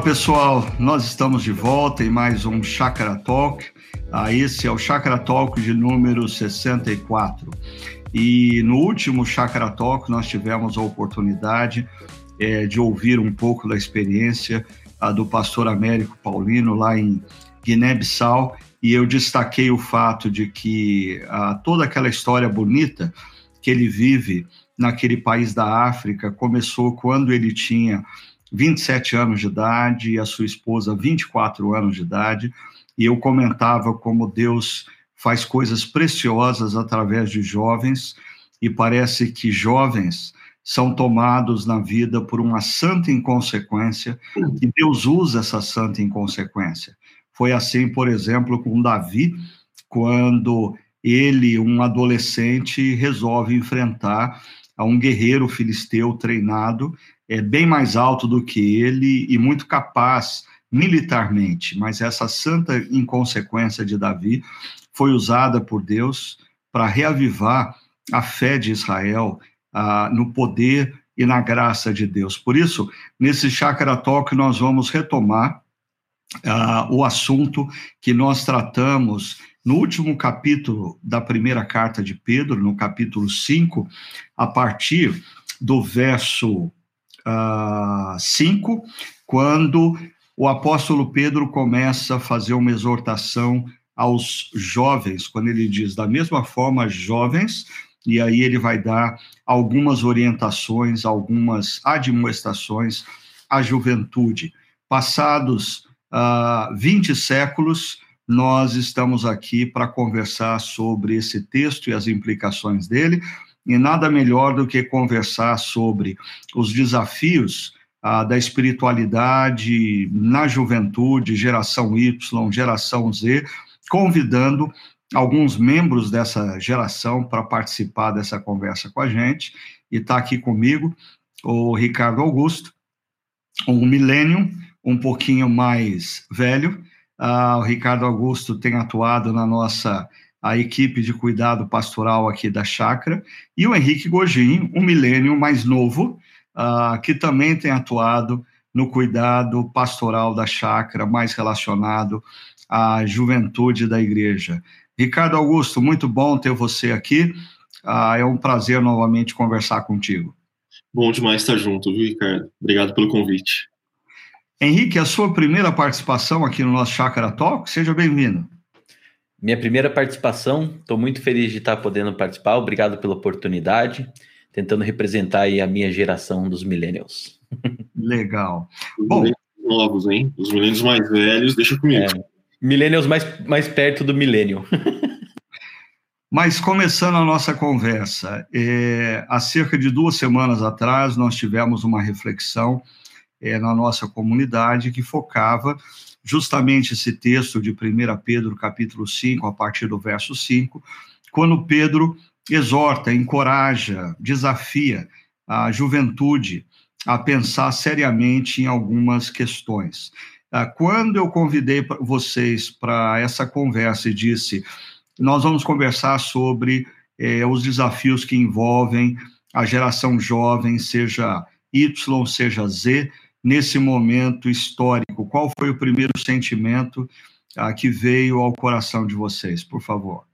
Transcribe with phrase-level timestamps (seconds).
[0.00, 3.66] Olá pessoal, nós estamos de volta em mais um Chakra Talk.
[4.10, 7.50] Ah, esse é o Chakra Talk de número 64.
[8.14, 11.86] E no último Chakra Talk nós tivemos a oportunidade
[12.40, 14.64] é, de ouvir um pouco da experiência
[14.98, 17.22] ah, do pastor Américo Paulino lá em
[17.62, 23.12] Guiné-Bissau e eu destaquei o fato de que ah, toda aquela história bonita
[23.60, 24.46] que ele vive
[24.78, 28.02] naquele país da África começou quando ele tinha
[28.52, 32.52] 27 anos de idade e a sua esposa 24 anos de idade,
[32.96, 38.16] e eu comentava como Deus faz coisas preciosas através de jovens,
[38.60, 40.32] e parece que jovens
[40.62, 44.18] são tomados na vida por uma santa inconsequência,
[44.60, 46.96] e Deus usa essa santa inconsequência.
[47.32, 49.34] Foi assim, por exemplo, com Davi,
[49.88, 54.42] quando ele, um adolescente, resolve enfrentar
[54.76, 56.94] a um guerreiro filisteu treinado
[57.30, 63.84] é bem mais alto do que ele e muito capaz militarmente, mas essa santa inconsequência
[63.84, 64.42] de Davi
[64.92, 66.38] foi usada por Deus
[66.72, 67.76] para reavivar
[68.12, 69.40] a fé de Israel
[69.72, 72.36] ah, no poder e na graça de Deus.
[72.36, 75.62] Por isso, nesse Chakra Talk, nós vamos retomar
[76.44, 77.68] ah, o assunto
[78.00, 83.88] que nós tratamos no último capítulo da primeira carta de Pedro, no capítulo 5,
[84.36, 85.22] a partir
[85.60, 86.72] do verso
[88.18, 88.82] 5, uh,
[89.26, 89.96] quando
[90.36, 96.42] o apóstolo Pedro começa a fazer uma exortação aos jovens, quando ele diz, da mesma
[96.44, 97.66] forma, jovens,
[98.06, 103.04] e aí ele vai dar algumas orientações, algumas admoestações
[103.48, 104.54] à juventude.
[104.88, 112.88] Passados uh, 20 séculos, nós estamos aqui para conversar sobre esse texto e as implicações
[112.88, 113.20] dele,
[113.66, 116.16] e nada melhor do que conversar sobre
[116.54, 123.44] os desafios ah, da espiritualidade na juventude, geração Y, geração Z,
[123.90, 124.72] convidando
[125.14, 129.52] alguns membros dessa geração para participar dessa conversa com a gente.
[129.90, 130.94] E está aqui comigo
[131.42, 132.72] o Ricardo Augusto,
[133.66, 134.50] um milênio
[134.84, 136.82] um pouquinho mais velho.
[137.18, 140.08] Ah, o Ricardo Augusto tem atuado na nossa
[140.42, 143.22] a equipe de cuidado pastoral aqui da chácara,
[143.56, 146.18] e o Henrique Gogin, um milênio mais novo,
[146.56, 152.22] uh, que também tem atuado no cuidado pastoral da chácara, mais relacionado
[152.68, 154.62] à juventude da igreja.
[154.98, 157.34] Ricardo Augusto, muito bom ter você aqui.
[157.84, 160.34] Uh, é um prazer novamente conversar contigo.
[160.92, 162.50] Bom demais estar junto, viu, Ricardo?
[162.60, 163.68] Obrigado pelo convite.
[164.60, 168.46] Henrique, a sua primeira participação aqui no nosso Chácara Talk, seja bem-vindo.
[169.42, 174.06] Minha primeira participação, estou muito feliz de estar podendo participar, obrigado pela oportunidade,
[174.52, 177.40] tentando representar aí a minha geração dos millennials.
[177.96, 178.68] Legal.
[178.98, 179.24] Os Bom,
[179.64, 180.32] novos, hein?
[180.36, 182.04] Os millennials mais velhos, deixa comigo.
[182.04, 182.24] É,
[182.60, 184.64] millennials mais, mais perto do milênio.
[186.30, 192.00] Mas começando a nossa conversa, é, há cerca de duas semanas atrás nós tivemos uma
[192.00, 192.80] reflexão
[193.40, 195.76] é, na nossa comunidade que focava
[196.22, 197.74] justamente esse texto de 1
[198.24, 200.82] Pedro, capítulo 5, a partir do verso 5,
[201.32, 202.16] quando Pedro
[202.50, 205.08] exorta, encoraja, desafia
[205.46, 206.66] a juventude
[207.06, 210.12] a pensar seriamente em algumas questões.
[210.52, 214.64] Ah, quando eu convidei vocês para essa conversa e disse,
[215.18, 216.86] nós vamos conversar sobre
[217.18, 219.16] eh, os desafios que envolvem
[219.54, 223.10] a geração jovem, seja Y, seja Z,
[223.42, 225.26] nesse momento histórico?
[225.26, 227.08] Qual foi o primeiro sentimento
[227.56, 230.24] ah, que veio ao coração de vocês, por favor?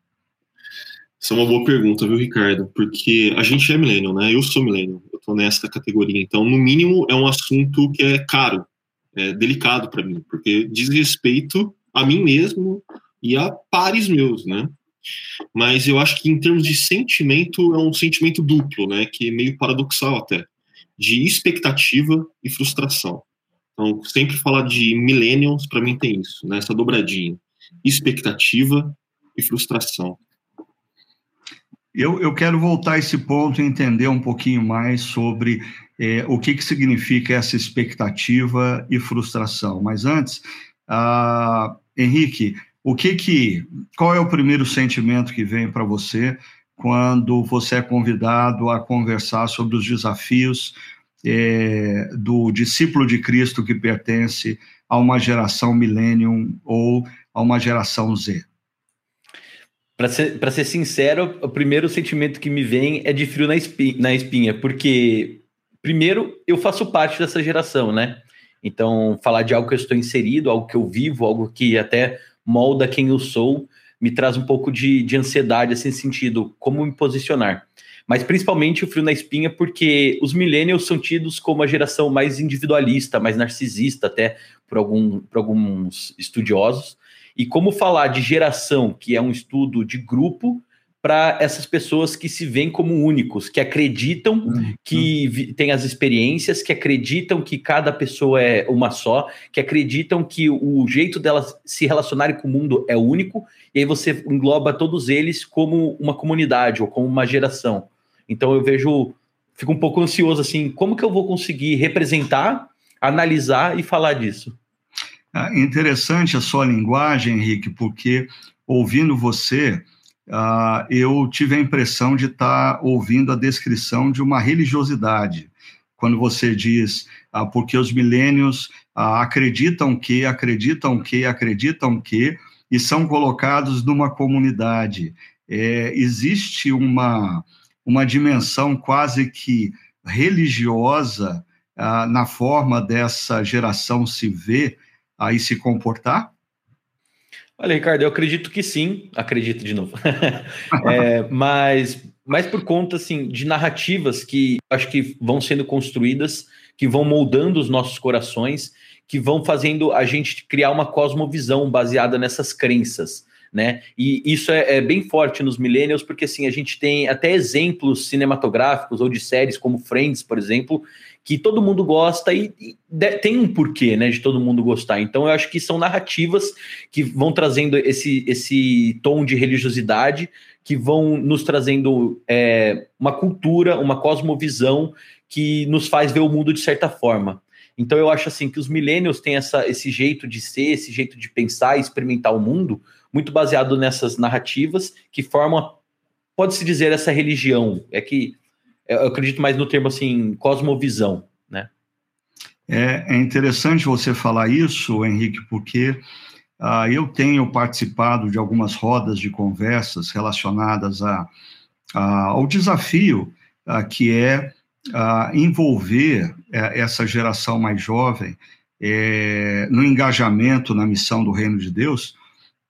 [1.21, 2.71] Essa é uma boa pergunta, viu, Ricardo?
[2.75, 4.34] Porque a gente é millennial, né?
[4.34, 6.21] Eu sou millennial, eu tô nessa categoria.
[6.22, 8.65] Então, no mínimo, é um assunto que é caro,
[9.15, 12.83] é delicado para mim, porque diz respeito a mim mesmo
[13.23, 14.69] e a pares meus, né?
[15.55, 19.06] Mas eu acho que em termos de sentimento, é um sentimento duplo, né?
[19.06, 20.44] Que é meio paradoxal até
[20.98, 23.22] de expectativa e frustração.
[23.72, 26.58] Então, sempre falar de millennials, para mim tem isso, né?
[26.58, 27.37] essa dobradinha.
[27.84, 28.96] Expectativa
[29.37, 30.19] e frustração.
[31.94, 35.62] Eu, eu quero voltar a esse ponto e entender um pouquinho mais sobre
[35.98, 39.82] é, o que, que significa essa expectativa e frustração.
[39.82, 40.42] Mas antes,
[40.87, 42.54] ah, Henrique,
[42.84, 43.66] o que que,
[43.96, 46.38] qual é o primeiro sentimento que vem para você
[46.76, 50.75] quando você é convidado a conversar sobre os desafios
[51.25, 54.58] é, do discípulo de Cristo que pertence
[54.88, 58.44] a uma geração millennium ou a uma geração Z?
[59.96, 63.94] Para ser, ser sincero, o primeiro sentimento que me vem é de frio na espinha,
[63.99, 65.40] na espinha, porque,
[65.81, 68.19] primeiro, eu faço parte dessa geração, né?
[68.62, 72.19] Então, falar de algo que eu estou inserido, algo que eu vivo, algo que até
[72.44, 73.67] molda quem eu sou,
[74.00, 77.66] me traz um pouco de, de ansiedade, assim, sentido, como me posicionar.
[78.06, 82.38] Mas principalmente o frio na espinha, porque os millennials são tidos como a geração mais
[82.38, 84.37] individualista, mais narcisista, até
[84.69, 86.96] por, algum, por alguns estudiosos.
[87.37, 90.62] E como falar de geração, que é um estudo de grupo,
[91.06, 94.75] para essas pessoas que se veem como únicos, que acreditam uhum.
[94.82, 100.50] que tem as experiências, que acreditam que cada pessoa é uma só, que acreditam que
[100.50, 105.08] o jeito delas se relacionarem com o mundo é único, e aí você engloba todos
[105.08, 107.87] eles como uma comunidade ou como uma geração.
[108.29, 109.14] Então eu vejo,
[109.55, 112.67] fico um pouco ansioso assim, como que eu vou conseguir representar,
[113.00, 114.59] analisar e falar disso?
[115.32, 118.26] É interessante a sua linguagem, Henrique, porque
[118.67, 119.81] ouvindo você,
[120.28, 125.50] uh, eu tive a impressão de estar tá ouvindo a descrição de uma religiosidade.
[125.96, 132.37] Quando você diz, uh, porque os milênios uh, acreditam que, acreditam que, acreditam que,
[132.70, 135.14] e são colocados numa comunidade.
[135.49, 137.44] É, existe uma,
[137.84, 139.73] uma dimensão quase que
[140.05, 141.44] religiosa
[142.08, 144.78] na forma dessa geração se ver
[145.31, 146.32] e se comportar?
[147.58, 149.97] Olha, Ricardo, eu acredito que sim, acredito de novo.
[150.87, 156.87] é, mas, mas por conta assim, de narrativas que acho que vão sendo construídas, que
[156.87, 158.73] vão moldando os nossos corações,
[159.08, 163.25] que vão fazendo a gente criar uma cosmovisão baseada nessas crenças.
[163.53, 163.82] Né?
[163.97, 168.09] E isso é, é, bem forte nos millennials, porque assim, a gente tem até exemplos
[168.09, 170.82] cinematográficos ou de séries como Friends, por exemplo,
[171.26, 175.00] que todo mundo gosta e, e de, tem um porquê, né, de todo mundo gostar.
[175.00, 176.55] Então eu acho que são narrativas
[176.93, 180.31] que vão trazendo esse, esse tom de religiosidade,
[180.62, 184.94] que vão nos trazendo é, uma cultura, uma cosmovisão
[185.28, 187.43] que nos faz ver o mundo de certa forma.
[187.76, 191.19] Então eu acho assim que os millennials têm essa, esse jeito de ser, esse jeito
[191.19, 192.81] de pensar e experimentar o mundo,
[193.12, 195.75] muito baseado nessas narrativas que formam,
[196.37, 197.84] pode-se dizer, essa religião.
[197.90, 198.37] É que
[198.88, 201.69] eu acredito mais no termo assim, cosmovisão, né?
[202.69, 205.91] É, é interessante você falar isso, Henrique, porque
[206.61, 211.29] uh, eu tenho participado de algumas rodas de conversas relacionadas a,
[211.94, 213.33] a ao desafio
[213.67, 214.53] uh, que é
[214.88, 218.37] uh, envolver é, essa geração mais jovem
[218.81, 222.15] é, no engajamento na missão do Reino de Deus.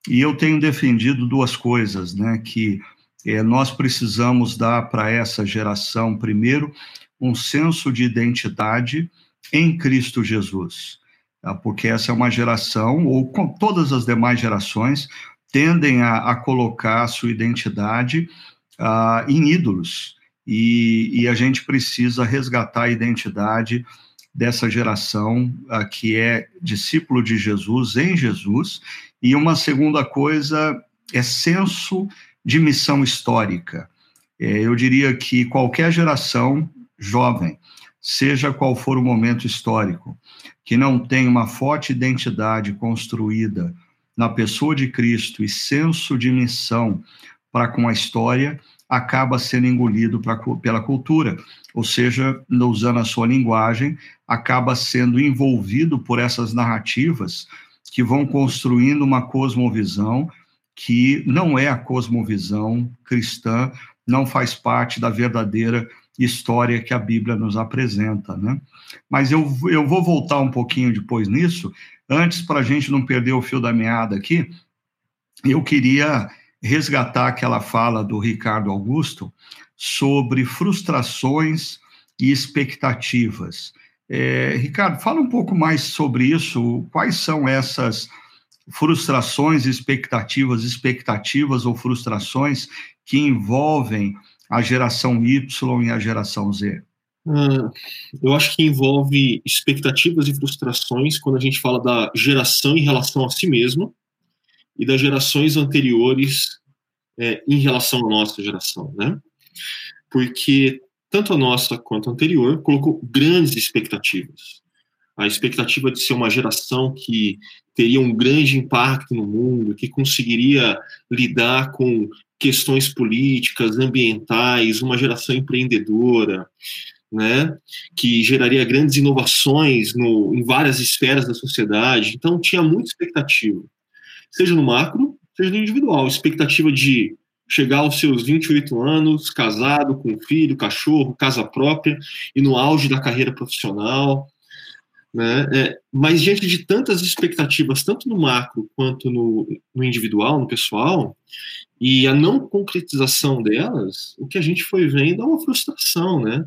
[0.08, 2.38] E eu tenho defendido duas coisas, né?
[2.38, 2.80] Que
[3.26, 6.72] é, nós precisamos dar para essa geração, primeiro,
[7.20, 9.10] um senso de identidade
[9.52, 10.98] em Cristo Jesus,
[11.42, 11.54] tá?
[11.54, 15.08] porque essa é uma geração, ou com todas as demais gerações,
[15.50, 18.28] tendem a, a colocar a sua identidade
[18.78, 20.14] uh, em ídolos,
[20.46, 23.84] e, e, a gente precisa resgatar a identidade
[24.32, 28.80] dessa geração uh, que é discípulo de Jesus, em Jesus,
[29.20, 30.80] e uma segunda coisa
[31.12, 32.06] é senso
[32.46, 33.90] de missão histórica.
[34.38, 37.58] É, eu diria que qualquer geração jovem,
[38.00, 40.16] seja qual for o momento histórico,
[40.64, 43.74] que não tem uma forte identidade construída
[44.16, 47.02] na pessoa de Cristo e senso de missão
[47.50, 51.36] para com a história, acaba sendo engolido pra, pela cultura,
[51.74, 57.48] ou seja, usando a sua linguagem, acaba sendo envolvido por essas narrativas
[57.90, 60.30] que vão construindo uma cosmovisão
[60.76, 63.72] que não é a cosmovisão cristã,
[64.06, 68.60] não faz parte da verdadeira história que a Bíblia nos apresenta, né?
[69.08, 71.72] Mas eu, eu vou voltar um pouquinho depois nisso.
[72.08, 74.50] Antes, para a gente não perder o fio da meada aqui,
[75.44, 76.30] eu queria
[76.62, 79.32] resgatar aquela fala do Ricardo Augusto
[79.76, 81.78] sobre frustrações
[82.18, 83.72] e expectativas.
[84.08, 86.86] É, Ricardo, fala um pouco mais sobre isso.
[86.92, 88.25] Quais são essas frustrações,
[89.66, 92.68] expectativas, expectativas ou frustrações
[93.04, 94.14] que envolvem
[94.50, 96.82] a geração Y e a geração Z?
[97.24, 97.70] Hum,
[98.22, 103.24] eu acho que envolve expectativas e frustrações quando a gente fala da geração em relação
[103.24, 103.92] a si mesma
[104.78, 106.60] e das gerações anteriores
[107.18, 109.18] é, em relação à nossa geração, né?
[110.10, 110.80] Porque
[111.10, 114.62] tanto a nossa quanto a anterior colocou grandes expectativas
[115.16, 117.38] a expectativa de ser uma geração que
[117.76, 120.78] teria um grande impacto no mundo, que conseguiria
[121.10, 126.46] lidar com questões políticas, ambientais, uma geração empreendedora,
[127.12, 127.56] né,
[127.94, 132.14] que geraria grandes inovações no, em várias esferas da sociedade.
[132.16, 133.62] Então, tinha muita expectativa,
[134.30, 136.08] seja no macro, seja no individual.
[136.08, 137.14] Expectativa de
[137.48, 141.96] chegar aos seus 28 anos, casado, com filho, cachorro, casa própria,
[142.34, 144.26] e no auge da carreira profissional,
[145.16, 145.48] né?
[145.50, 151.16] É, mas diante de tantas expectativas, tanto no macro quanto no, no individual, no pessoal,
[151.80, 156.44] e a não concretização delas, o que a gente foi vendo é uma frustração, né?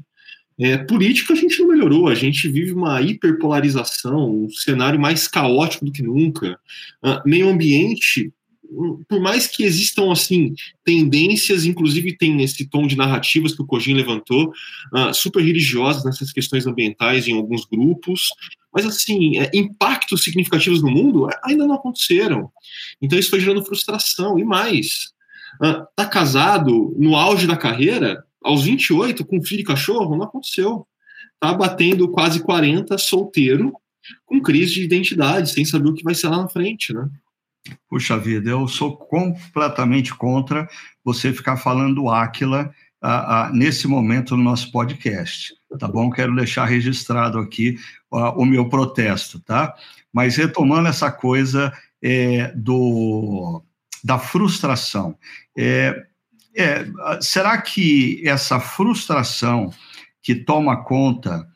[0.59, 5.85] É, política a gente não melhorou, a gente vive uma hiperpolarização, um cenário mais caótico
[5.85, 6.59] do que nunca.
[7.03, 8.31] Uh, meio ambiente,
[9.07, 13.93] por mais que existam assim tendências, inclusive tem esse tom de narrativas que o Cogin
[13.93, 14.53] levantou,
[14.93, 18.27] uh, super religiosas nessas questões ambientais em alguns grupos,
[18.73, 22.51] mas assim é, impactos significativos no mundo ainda não aconteceram.
[23.01, 25.11] Então isso foi gerando frustração e mais.
[25.61, 30.87] Uh, tá casado no auge da carreira, aos 28, com filho e cachorro, não aconteceu.
[31.39, 33.73] Tá batendo quase 40, solteiro,
[34.25, 37.09] com crise de identidade, sem saber o que vai ser lá na frente, né?
[37.89, 40.67] Puxa vida, eu sou completamente contra
[41.03, 42.73] você ficar falando Áquila
[43.53, 46.09] nesse momento no nosso podcast, tá bom?
[46.09, 47.77] Quero deixar registrado aqui
[48.11, 49.73] o meu protesto, tá?
[50.11, 53.63] Mas retomando essa coisa é, do,
[54.03, 55.17] da frustração,
[55.57, 56.05] é,
[56.55, 56.85] é,
[57.21, 59.71] será que essa frustração
[60.21, 61.47] que toma conta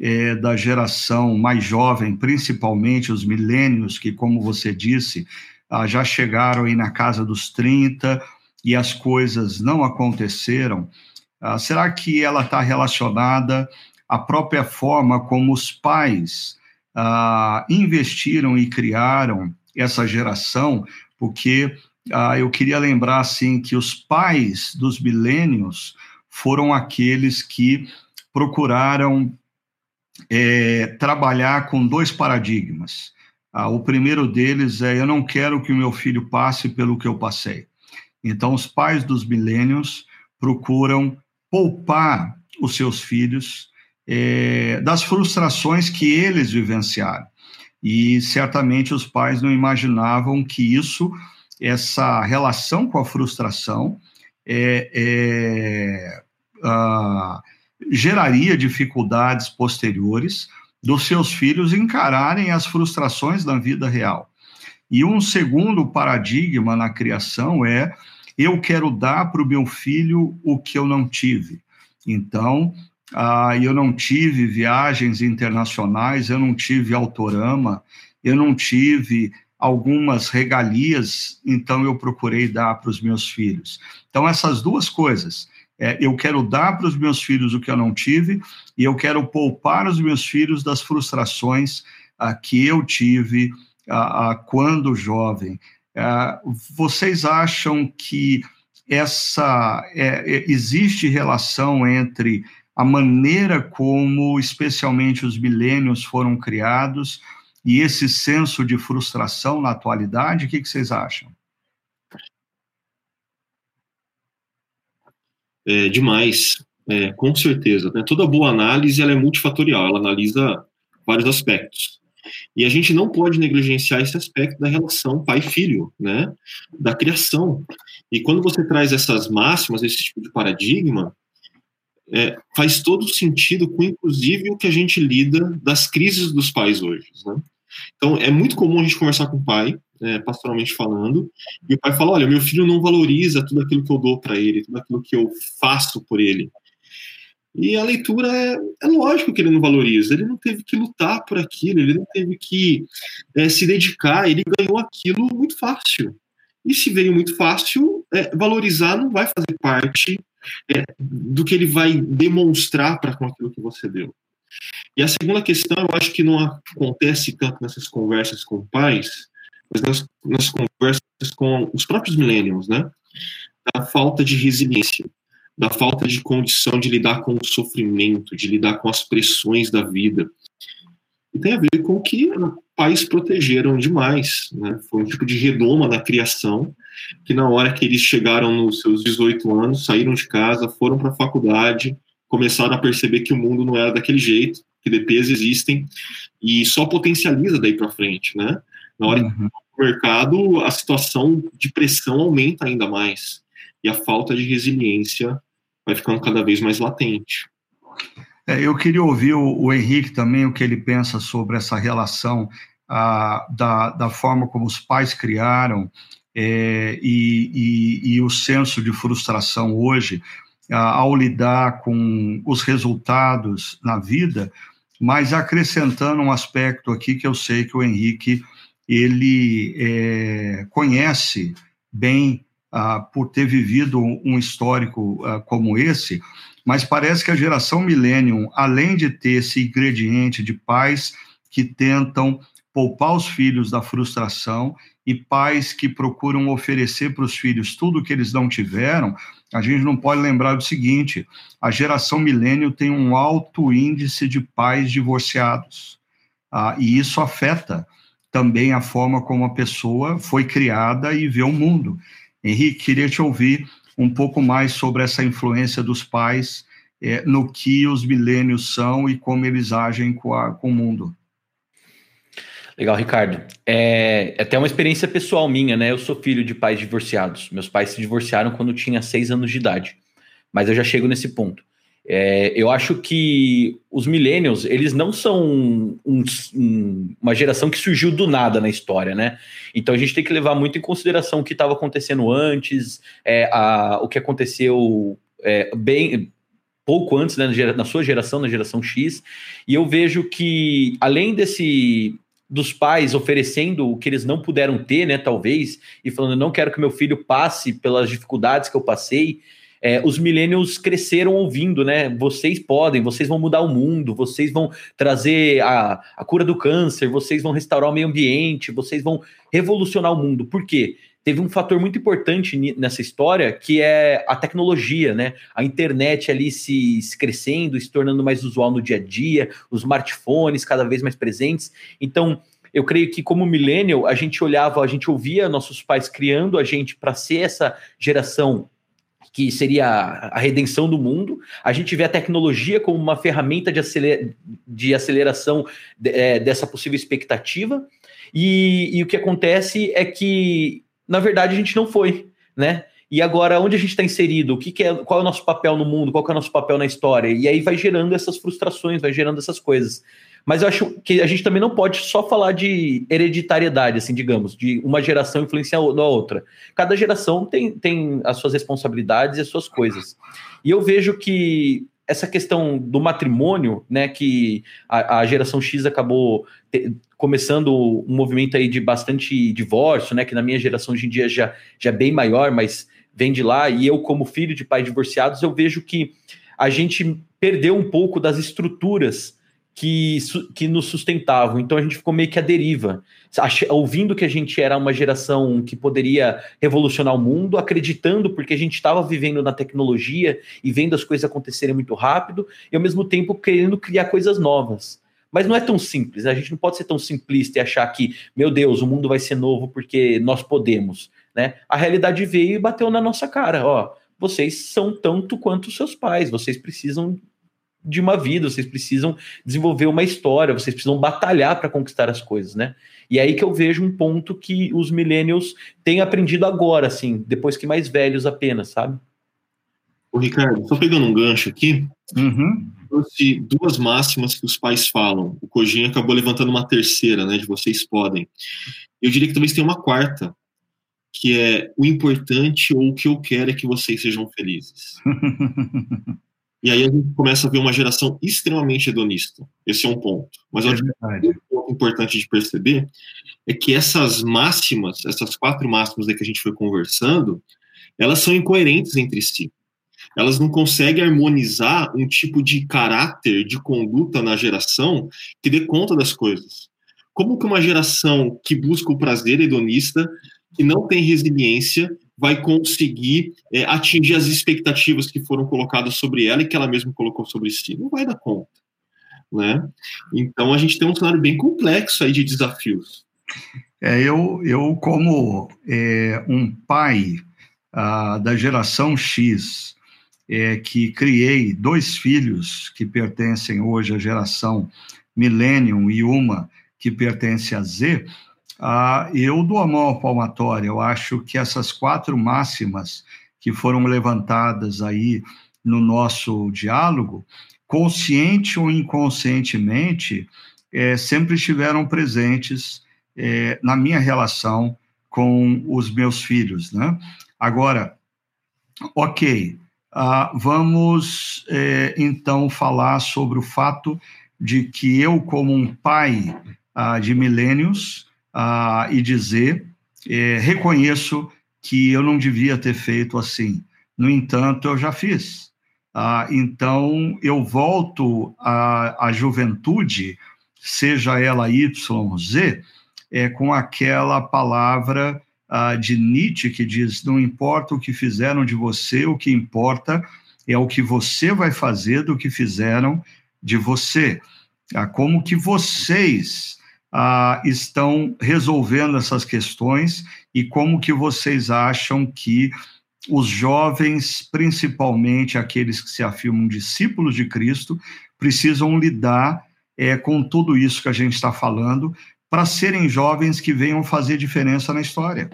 [0.00, 5.26] é, da geração mais jovem, principalmente os milênios, que, como você disse,
[5.68, 8.22] ah, já chegaram aí na casa dos 30
[8.64, 10.88] e as coisas não aconteceram,
[11.40, 13.68] ah, será que ela está relacionada
[14.08, 16.58] à própria forma como os pais
[16.94, 20.84] ah, investiram e criaram essa geração?
[21.18, 21.74] Porque
[22.12, 25.96] ah, eu queria lembrar assim que os pais dos milênios
[26.28, 27.88] foram aqueles que
[28.32, 29.32] procuraram
[30.28, 33.12] é, trabalhar com dois paradigmas.
[33.52, 37.08] Ah, o primeiro deles é: eu não quero que o meu filho passe pelo que
[37.08, 37.69] eu passei.
[38.22, 40.06] Então, os pais dos milênios
[40.38, 41.16] procuram
[41.50, 43.68] poupar os seus filhos
[44.06, 47.26] é, das frustrações que eles vivenciaram.
[47.82, 51.10] E certamente os pais não imaginavam que isso
[51.60, 54.00] essa relação com a frustração
[54.46, 56.22] é, é,
[56.64, 57.42] ah,
[57.90, 60.48] geraria dificuldades posteriores
[60.82, 64.30] dos seus filhos encararem as frustrações da vida real.
[64.90, 67.94] E um segundo paradigma na criação é:
[68.36, 71.60] eu quero dar para o meu filho o que eu não tive.
[72.06, 72.74] Então,
[73.14, 77.82] ah, eu não tive viagens internacionais, eu não tive autorama,
[78.24, 83.78] eu não tive algumas regalias, então eu procurei dar para os meus filhos.
[84.08, 85.48] Então, essas duas coisas.
[85.82, 88.42] É, eu quero dar para os meus filhos o que eu não tive,
[88.76, 91.82] e eu quero poupar os meus filhos das frustrações
[92.18, 93.50] ah, que eu tive
[93.90, 95.58] ah, ah, quando jovem.
[95.96, 96.40] Ah,
[96.74, 98.42] vocês acham que
[98.88, 102.44] essa é, é, existe relação entre
[102.74, 107.20] a maneira como, especialmente, os milênios foram criados
[107.64, 110.46] e esse senso de frustração na atualidade?
[110.46, 111.30] O que, que vocês acham?
[115.66, 117.92] É, demais, é, com certeza.
[117.94, 118.02] Né?
[118.06, 120.66] Toda boa análise ela é multifatorial, ela analisa
[121.06, 121.99] vários aspectos.
[122.56, 126.32] E a gente não pode negligenciar esse aspecto da relação pai-filho, né?
[126.78, 127.64] da criação.
[128.10, 131.14] E quando você traz essas máximas, esse tipo de paradigma,
[132.12, 136.82] é, faz todo sentido com, inclusive, o que a gente lida das crises dos pais
[136.82, 137.06] hoje.
[137.24, 137.36] Né?
[137.96, 141.30] Então, é muito comum a gente conversar com o pai, é, pastoralmente falando,
[141.68, 144.36] e o pai fala: Olha, meu filho não valoriza tudo aquilo que eu dou para
[144.36, 146.50] ele, tudo aquilo que eu faço por ele.
[147.54, 151.24] E a leitura é, é, lógico que ele não valoriza, ele não teve que lutar
[151.24, 152.84] por aquilo, ele não teve que
[153.36, 156.14] é, se dedicar, ele ganhou aquilo muito fácil.
[156.64, 160.20] E se veio muito fácil, é, valorizar não vai fazer parte
[160.70, 164.14] é, do que ele vai demonstrar para com aquilo que você deu.
[164.96, 169.28] E a segunda questão, eu acho que não acontece tanto nessas conversas com pais,
[169.72, 171.00] mas nas, nas conversas
[171.36, 172.90] com os próprios millennials, né?
[173.74, 175.06] Da falta de resiliência,
[175.60, 179.82] da falta de condição de lidar com o sofrimento, de lidar com as pressões da
[179.82, 180.26] vida.
[181.34, 182.30] E tem a ver com que
[182.74, 184.80] pais protegeram demais, né?
[184.88, 186.74] Foi um tipo de redoma na criação,
[187.26, 191.10] que na hora que eles chegaram nos seus 18 anos, saíram de casa, foram para
[191.10, 191.94] a faculdade,
[192.26, 195.84] começaram a perceber que o mundo não era daquele jeito, que DPs existem
[196.42, 198.62] e só potencializa daí para frente, né?
[198.98, 199.28] Na hora uhum.
[199.28, 203.42] do mercado, a situação de pressão aumenta ainda mais
[203.84, 205.38] e a falta de resiliência
[205.90, 207.48] vai ficando cada vez mais latente.
[208.46, 212.48] É, eu queria ouvir o, o, Henrique também, o que ele pensa sobre essa relação
[212.88, 215.88] da, da forma como os pais criaram
[216.34, 220.20] é, e, e, e, o senso de frustração hoje,
[220.68, 224.50] ao lidar com os resultados na vida,
[225.00, 228.42] mas acrescentando um aspecto aqui que eu sei que o Henrique
[228.88, 231.54] ele é, conhece
[231.92, 236.20] bem ah, por ter vivido um histórico ah, como esse,
[236.64, 241.14] mas parece que a geração millennium, além de ter esse ingrediente de pais
[241.50, 242.40] que tentam
[242.72, 248.02] poupar os filhos da frustração e pais que procuram oferecer para os filhos tudo o
[248.02, 249.16] que eles não tiveram,
[249.52, 251.26] a gente não pode lembrar do seguinte:
[251.60, 255.98] a geração milênio tem um alto índice de pais divorciados.
[256.52, 257.86] Ah, e isso afeta
[258.30, 261.98] também a forma como a pessoa foi criada e vê o mundo.
[262.42, 266.64] Henrique, queria te ouvir um pouco mais sobre essa influência dos pais
[267.02, 271.14] é, no que os milênios são e como eles agem com, a, com o mundo.
[272.76, 273.42] Legal, Ricardo.
[273.66, 275.90] É, é até uma experiência pessoal minha, né?
[275.90, 277.50] Eu sou filho de pais divorciados.
[277.50, 279.98] Meus pais se divorciaram quando eu tinha seis anos de idade.
[280.50, 281.62] Mas eu já chego nesse ponto.
[282.12, 285.46] É, eu acho que os millennials, eles não são
[286.04, 289.38] um, um, uma geração que surgiu do nada na história, né?
[289.72, 293.48] Então a gente tem que levar muito em consideração o que estava acontecendo antes, é,
[293.52, 296.32] a, o que aconteceu é, bem
[296.84, 299.22] pouco antes, né, na sua geração, na geração X,
[299.68, 305.06] e eu vejo que além desse dos pais oferecendo o que eles não puderam ter,
[305.06, 309.38] né, talvez, e falando, não quero que meu filho passe pelas dificuldades que eu passei,
[309.82, 312.08] é, os millennials cresceram ouvindo, né?
[312.08, 317.08] Vocês podem, vocês vão mudar o mundo, vocês vão trazer a, a cura do câncer,
[317.08, 319.22] vocês vão restaurar o meio ambiente, vocês vão
[319.52, 320.44] revolucionar o mundo.
[320.44, 320.96] Por quê?
[321.22, 325.34] Teve um fator muito importante nessa história que é a tecnologia, né?
[325.54, 329.82] A internet ali se, se crescendo, se tornando mais usual no dia a dia, os
[329.82, 331.72] smartphones cada vez mais presentes.
[332.00, 332.40] Então,
[332.72, 336.64] eu creio que como millennial, a gente olhava, a gente ouvia nossos pais criando a
[336.64, 338.69] gente para ser essa geração
[339.32, 341.40] que seria a redenção do mundo.
[341.62, 343.80] A gente vê a tecnologia como uma ferramenta de,
[344.66, 345.64] de aceleração
[345.98, 347.86] de, é, dessa possível expectativa.
[348.34, 352.84] E, e, o que acontece é que, na verdade, a gente não foi, né?
[353.10, 354.54] E agora, onde a gente está inserido?
[354.54, 356.12] O que, que, é, qual é o nosso papel no mundo?
[356.12, 357.28] Qual é o nosso papel na história?
[357.28, 360.02] E aí vai gerando essas frustrações, vai gerando essas coisas.
[360.44, 364.56] Mas eu acho que a gente também não pode só falar de hereditariedade, assim, digamos,
[364.56, 366.44] de uma geração influenciar a outra.
[366.74, 370.16] Cada geração tem, tem as suas responsabilidades e as suas coisas.
[370.64, 376.44] E eu vejo que essa questão do matrimônio, né, que a, a geração X acabou
[376.70, 381.08] te, começando um movimento aí de bastante divórcio, né, que na minha geração hoje em
[381.08, 384.64] dia já, já é bem maior, mas vem de lá, e eu como filho de
[384.64, 386.12] pais divorciados, eu vejo que
[386.58, 389.38] a gente perdeu um pouco das estruturas
[389.80, 390.18] que,
[390.54, 391.58] que nos sustentavam.
[391.58, 393.02] Então a gente ficou meio que à deriva,
[393.70, 398.58] ouvindo que a gente era uma geração que poderia revolucionar o mundo, acreditando porque a
[398.58, 403.06] gente estava vivendo na tecnologia e vendo as coisas acontecerem muito rápido, e ao mesmo
[403.06, 405.00] tempo querendo criar coisas novas.
[405.32, 408.14] Mas não é tão simples, a gente não pode ser tão simplista e achar que,
[408.36, 411.10] meu Deus, o mundo vai ser novo porque nós podemos.
[411.34, 411.54] Né?
[411.66, 413.64] A realidade veio e bateu na nossa cara.
[413.66, 417.18] Ó, vocês são tanto quanto seus pais, vocês precisam
[417.84, 422.54] de uma vida, vocês precisam desenvolver uma história, vocês precisam batalhar para conquistar as coisas,
[422.54, 422.74] né?
[423.10, 427.24] E é aí que eu vejo um ponto que os millennials têm aprendido agora, assim,
[427.26, 428.98] depois que mais velhos apenas, sabe?
[430.12, 432.70] Ô, Ricardo, só pegando um gancho aqui, uhum.
[432.88, 435.38] trouxe duas máximas que os pais falam.
[435.40, 438.28] O Cojinha acabou levantando uma terceira, né, de vocês podem.
[439.00, 440.34] Eu diria que talvez tenha uma quarta,
[441.12, 444.96] que é o importante ou o que eu quero é que vocês sejam felizes.
[446.62, 449.46] E aí a gente começa a ver uma geração extremamente hedonista.
[449.66, 450.28] Esse é um ponto.
[450.52, 450.76] Mas é um
[451.48, 452.86] ponto importante de perceber
[453.46, 457.42] é que essas máximas, essas quatro máximas que a gente foi conversando,
[457.98, 459.50] elas são incoerentes entre si.
[460.16, 465.08] Elas não conseguem harmonizar um tipo de caráter, de conduta na geração
[465.42, 466.68] que dê conta das coisas.
[467.12, 470.08] Como que uma geração que busca o prazer hedonista,
[470.54, 476.42] que não tem resiliência, vai conseguir é, atingir as expectativas que foram colocadas sobre ela
[476.42, 477.76] e que ela mesma colocou sobre si.
[477.78, 478.50] Não vai dar conta.
[479.32, 479.66] Né?
[480.14, 483.06] Então a gente tem um cenário bem complexo aí de desafios.
[483.80, 487.16] É, eu, eu como é, um pai
[487.72, 489.74] ah, da geração X,
[490.28, 494.70] é, que criei dois filhos que pertencem hoje à geração
[495.16, 498.06] Millennium e uma que pertence a Z,
[498.60, 500.68] ah, eu dou a mão à palmatória.
[500.68, 503.04] Eu acho que essas quatro máximas
[503.40, 505.22] que foram levantadas aí
[505.64, 507.24] no nosso diálogo,
[507.66, 510.28] consciente ou inconscientemente,
[510.70, 512.82] é, sempre estiveram presentes
[513.16, 514.76] é, na minha relação
[515.08, 516.98] com os meus filhos, né?
[517.38, 517.96] Agora,
[518.94, 519.58] ok,
[519.92, 523.98] ah, vamos é, então falar sobre o fato
[524.38, 526.36] de que eu, como um pai
[526.74, 529.66] ah, de milênios, ah, e dizer,
[530.08, 531.30] é, reconheço
[531.62, 533.62] que eu não devia ter feito assim.
[533.96, 535.50] No entanto, eu já fiz.
[535.92, 540.18] Ah, então, eu volto à, à juventude,
[540.60, 542.62] seja ela Y, Z,
[543.10, 548.54] é, com aquela palavra ah, de Nietzsche que diz: não importa o que fizeram de
[548.54, 550.02] você, o que importa
[550.46, 553.02] é o que você vai fazer do que fizeram
[553.42, 554.20] de você.
[554.74, 556.59] Ah, como que vocês
[556.92, 562.50] ah, estão resolvendo essas questões e como que vocês acham que
[563.08, 567.78] os jovens, principalmente aqueles que se afirmam discípulos de Cristo,
[568.18, 569.44] precisam lidar
[569.78, 571.94] é, com tudo isso que a gente está falando,
[572.28, 575.30] para serem jovens que venham fazer diferença na história.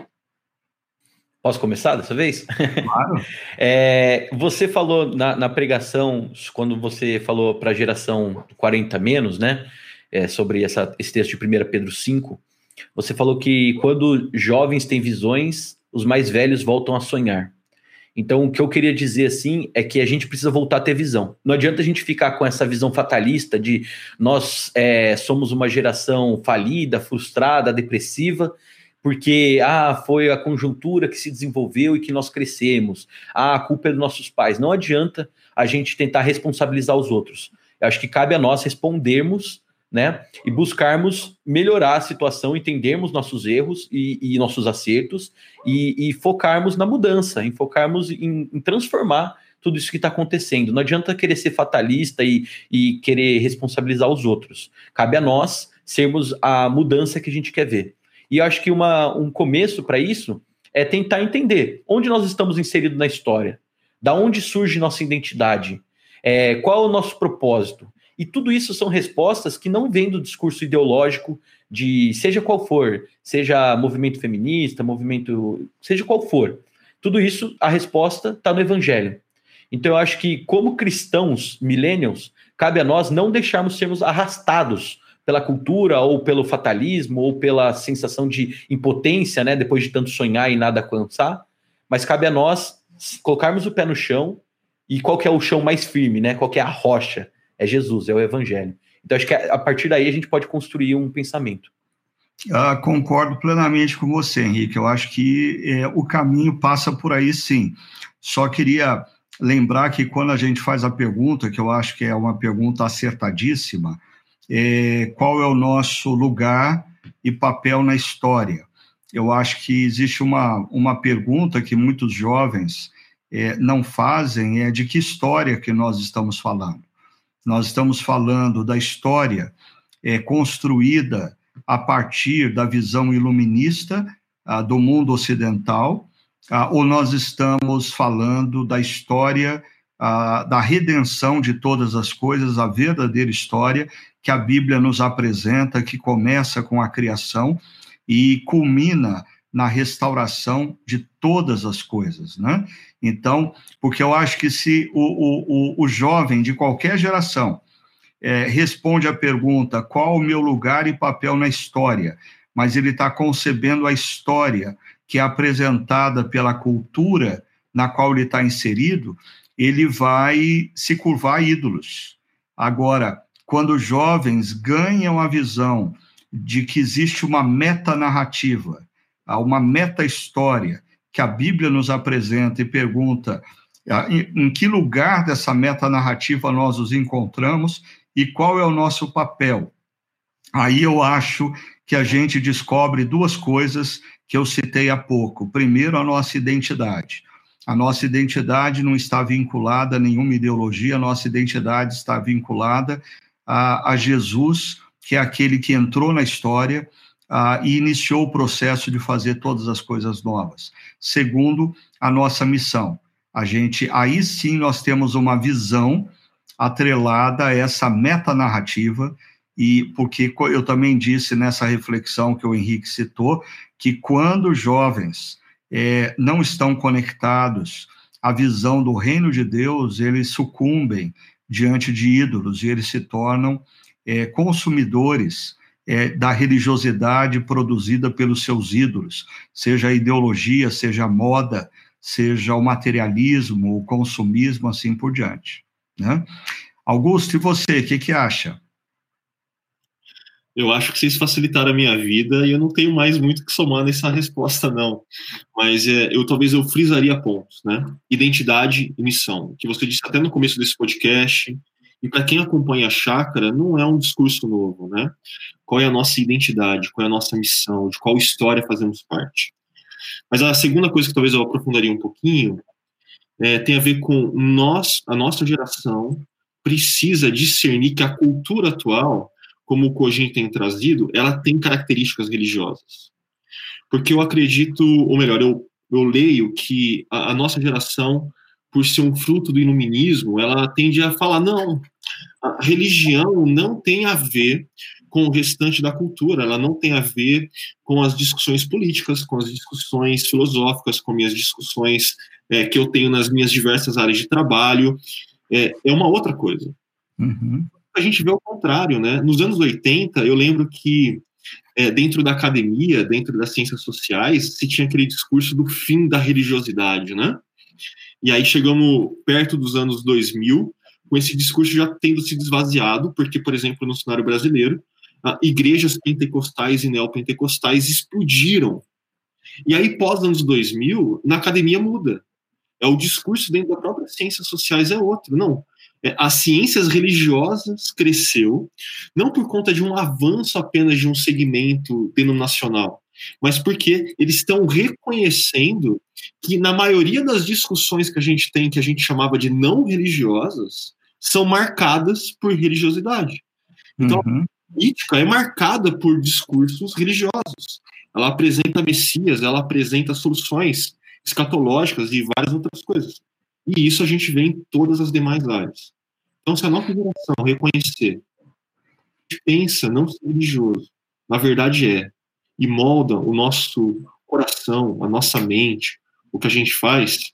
[1.43, 2.45] Posso começar dessa vez?
[2.45, 3.25] Claro.
[3.59, 9.67] é, você falou na, na, pregação, quando você falou para a geração 40 menos, né?
[10.11, 12.41] É, sobre essa, esse texto de 1 Pedro 5,
[12.95, 17.53] você falou que quando jovens têm visões, os mais velhos voltam a sonhar.
[18.17, 20.95] Então, o que eu queria dizer assim é que a gente precisa voltar a ter
[20.95, 21.37] visão.
[21.45, 23.87] Não adianta a gente ficar com essa visão fatalista de
[24.19, 28.55] nós é, somos uma geração falida, frustrada, depressiva,
[29.03, 33.07] porque ah, foi a conjuntura que se desenvolveu e que nós crescemos.
[33.35, 34.59] Ah, a culpa é dos nossos pais.
[34.59, 37.53] Não adianta a gente tentar responsabilizar os outros.
[37.79, 40.21] Eu acho que cabe a nós respondermos né?
[40.45, 45.33] E buscarmos melhorar a situação, entendermos nossos erros e, e nossos acertos
[45.65, 50.73] e, e, focarmos na mudança, em focarmos em, em transformar tudo isso que está acontecendo.
[50.73, 54.71] Não adianta querer ser fatalista e, e querer responsabilizar os outros.
[54.93, 57.95] Cabe a nós sermos a mudança que a gente quer ver.
[58.31, 60.43] E eu acho que uma, um começo para isso
[60.75, 63.59] é tentar entender onde nós estamos inseridos na história,
[64.03, 65.81] da onde surge nossa identidade,
[66.23, 67.87] é, qual é o nosso propósito.
[68.19, 71.39] E tudo isso são respostas que não vêm do discurso ideológico
[71.71, 76.61] de seja qual for, seja movimento feminista, movimento, seja qual for.
[77.01, 79.21] Tudo isso, a resposta está no evangelho.
[79.71, 85.41] Então eu acho que como cristãos, millennials, cabe a nós não deixarmos sermos arrastados pela
[85.41, 90.57] cultura ou pelo fatalismo ou pela sensação de impotência, né, depois de tanto sonhar e
[90.57, 91.45] nada alcançar,
[91.89, 92.81] mas cabe a nós
[93.23, 94.41] colocarmos o pé no chão
[94.89, 96.35] e qual que é o chão mais firme, né?
[96.35, 97.29] Qual que é a rocha?
[97.59, 98.77] É Jesus, é o Evangelho.
[99.05, 101.71] Então, acho que a partir daí a gente pode construir um pensamento.
[102.53, 104.77] Ah, concordo plenamente com você, Henrique.
[104.77, 107.75] Eu acho que é, o caminho passa por aí, sim.
[108.21, 109.05] Só queria
[109.41, 112.85] lembrar que quando a gente faz a pergunta, que eu acho que é uma pergunta
[112.85, 113.99] acertadíssima,
[114.51, 116.87] é, qual é o nosso lugar
[117.23, 118.65] e papel na história?
[119.13, 122.91] Eu acho que existe uma, uma pergunta que muitos jovens
[123.31, 126.83] é, não fazem, é de que história que nós estamos falando.
[127.47, 129.55] Nós estamos falando da história
[130.03, 134.05] é, construída a partir da visão iluminista
[134.45, 136.09] ah, do mundo ocidental,
[136.51, 139.63] ah, ou nós estamos falando da história
[139.97, 143.89] ah, da redenção de todas as coisas, a verdadeira história
[144.21, 147.61] que a Bíblia nos apresenta, que começa com a criação
[148.09, 152.67] e culmina na restauração de todas as coisas, né?
[153.09, 157.61] Então, porque eu acho que se o, o, o jovem de qualquer geração
[158.21, 162.19] é, responde à pergunta qual o meu lugar e papel na história,
[162.55, 168.43] mas ele está concebendo a história que é apresentada pela cultura na qual ele está
[168.43, 169.17] inserido,
[169.57, 172.17] ele vai se curvar a ídolos.
[172.57, 175.95] Agora, quando jovens ganham a visão
[176.33, 178.87] de que existe uma metanarrativa,
[179.27, 180.83] a uma meta-história
[181.17, 183.43] que a Bíblia nos apresenta e pergunta
[183.89, 187.83] ah, em que lugar dessa meta-narrativa nós os encontramos
[188.15, 189.73] e qual é o nosso papel.
[190.53, 191.51] Aí eu acho
[191.87, 195.49] que a gente descobre duas coisas que eu citei há pouco.
[195.49, 197.23] Primeiro, a nossa identidade.
[197.67, 203.03] A nossa identidade não está vinculada a nenhuma ideologia, a nossa identidade está vinculada
[203.47, 206.87] a, a Jesus, que é aquele que entrou na história
[207.29, 210.73] ah, e iniciou o processo de fazer todas as coisas novas.
[211.01, 212.99] Segundo, a nossa missão.
[213.35, 216.09] A gente, aí sim, nós temos uma visão
[216.57, 219.15] atrelada a essa metanarrativa,
[219.57, 223.43] e porque eu também disse nessa reflexão que o Henrique citou,
[223.79, 225.39] que quando jovens
[225.71, 227.89] é, não estão conectados
[228.23, 231.15] à visão do reino de Deus, eles sucumbem
[231.49, 233.63] diante de ídolos e eles se tornam
[234.05, 241.71] é, consumidores é, da religiosidade produzida pelos seus ídolos, seja a ideologia, seja a moda,
[242.01, 245.65] seja o materialismo, o consumismo, assim por diante.
[245.99, 246.25] Né?
[246.85, 248.61] Augusto, e você, o que, que acha?
[250.57, 253.53] Eu acho que vocês facilitaram a minha vida e eu não tenho mais muito que
[253.53, 255.03] somar nessa resposta, não.
[255.55, 257.85] Mas é, eu talvez eu frisaria pontos, né?
[258.11, 261.55] Identidade e missão, que você disse até no começo desse podcast.
[262.03, 265.11] E para quem acompanha a chácara, não é um discurso novo, né?
[265.65, 269.53] Qual é a nossa identidade, qual é a nossa missão, de qual história fazemos parte.
[270.31, 272.61] Mas a segunda coisa que talvez eu aprofundaria um pouquinho
[273.41, 276.21] é, tem a ver com nós, a nossa geração
[276.63, 279.31] precisa discernir que a cultura atual
[279.67, 283.11] como o Cogin tem trazido, ela tem características religiosas.
[283.91, 288.31] Porque eu acredito, ou melhor, eu, eu leio que a, a nossa geração,
[288.77, 291.81] por ser um fruto do iluminismo, ela tende a falar: não,
[292.43, 294.69] a religião não tem a ver
[295.09, 297.49] com o restante da cultura, ela não tem a ver
[297.83, 302.15] com as discussões políticas, com as discussões filosóficas, com as discussões
[302.51, 304.99] é, que eu tenho nas minhas diversas áreas de trabalho.
[305.51, 306.71] É, é uma outra coisa.
[307.19, 309.23] Uhum a gente vê o contrário, né?
[309.23, 311.19] Nos anos 80, eu lembro que
[311.75, 316.19] é, dentro da academia, dentro das ciências sociais, se tinha aquele discurso do fim da
[316.19, 317.39] religiosidade, né?
[318.23, 320.75] E aí chegamos perto dos anos 2000,
[321.09, 324.83] com esse discurso já tendo se desvaziado, porque, por exemplo, no cenário brasileiro,
[325.43, 328.83] igrejas pentecostais e neopentecostais explodiram.
[329.67, 332.23] E aí, pós anos 2000, na academia muda.
[332.81, 335.37] É o discurso dentro da própria ciências sociais é outro.
[335.37, 335.65] Não,
[336.03, 338.71] é, as ciências religiosas cresceu,
[339.15, 343.03] não por conta de um avanço apenas de um segmento denominacional,
[343.41, 346.01] mas porque eles estão reconhecendo
[346.43, 349.85] que na maioria das discussões que a gente tem, que a gente chamava de não
[349.85, 353.43] religiosas, são marcadas por religiosidade.
[353.99, 354.45] Então, uhum.
[354.45, 357.81] a política é marcada por discursos religiosos.
[358.15, 363.21] Ela apresenta Messias, ela apresenta soluções escatológicas e várias outras coisas.
[363.67, 365.93] E isso a gente vê em todas as demais áreas.
[366.43, 368.23] Então, se a nossa geração reconhecer,
[369.45, 370.89] pensa não ser religioso,
[371.29, 372.11] na verdade é,
[372.59, 375.99] e molda o nosso coração, a nossa mente,
[376.33, 377.33] o que a gente faz,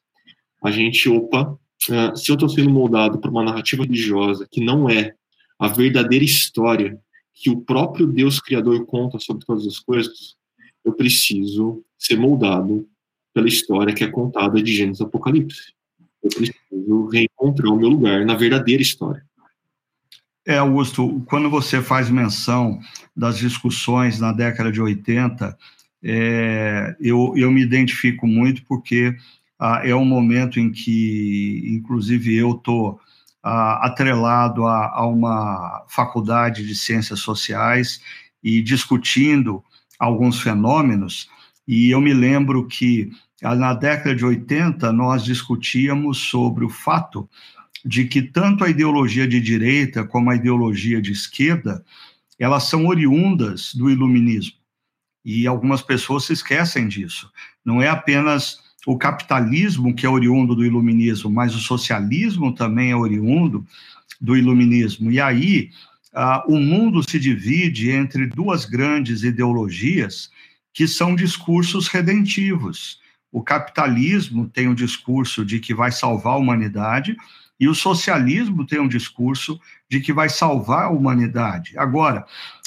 [0.63, 4.89] a gente, opa, uh, se eu estou sendo moldado por uma narrativa religiosa que não
[4.89, 5.15] é
[5.59, 6.99] a verdadeira história
[7.35, 10.37] que o próprio Deus Criador conta sobre todas as coisas,
[10.85, 12.87] eu preciso ser moldado
[13.33, 15.73] pela história que é contada de Gênesis Apocalipse.
[16.23, 19.25] Eu preciso reencontrar o meu lugar na verdadeira história.
[20.45, 22.81] É, Augusto, quando você faz menção
[23.17, 25.57] das discussões na década de 80,
[26.03, 29.15] é, eu, eu me identifico muito porque
[29.59, 32.99] ah, é um momento em que, inclusive, eu estou
[33.41, 38.01] ah, atrelado a, a uma faculdade de ciências sociais
[38.43, 39.63] e discutindo
[39.97, 41.31] alguns fenômenos,
[41.69, 47.29] e eu me lembro que na década de 80, nós discutíamos sobre o fato
[47.85, 51.85] de que tanto a ideologia de direita como a ideologia de esquerda,
[52.39, 54.57] elas são oriundas do iluminismo.
[55.25, 57.31] E algumas pessoas se esquecem disso.
[57.65, 62.97] Não é apenas o capitalismo que é oriundo do iluminismo, mas o socialismo também é
[62.97, 63.65] oriundo
[64.21, 65.11] do iluminismo.
[65.11, 65.71] E aí,
[66.13, 70.31] uh, o mundo se divide entre duas grandes ideologias
[70.73, 73.01] que são discursos redentivos.
[73.31, 77.17] O capitalismo tem um discurso de que vai salvar a humanidade
[77.63, 79.57] e o socialismo tem um discurso
[79.89, 81.79] de que vai salvar a humanidade.
[81.79, 82.27] Agora,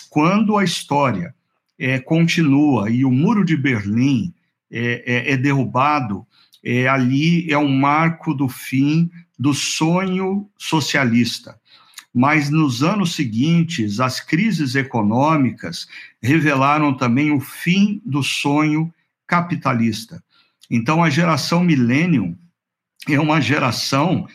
[0.10, 1.36] quando a história
[1.78, 4.34] é, continua e o muro de Berlim
[4.72, 6.26] é, é, é derrubado,
[6.64, 11.60] é, ali é um marco do fim do sonho socialista.
[12.14, 15.90] Mas nos anos seguintes, as crises econômicas
[16.22, 18.94] revelaram também o fim do sonho
[19.28, 20.24] capitalista.
[20.72, 22.34] Então, a geração millennium
[23.10, 24.26] é uma geração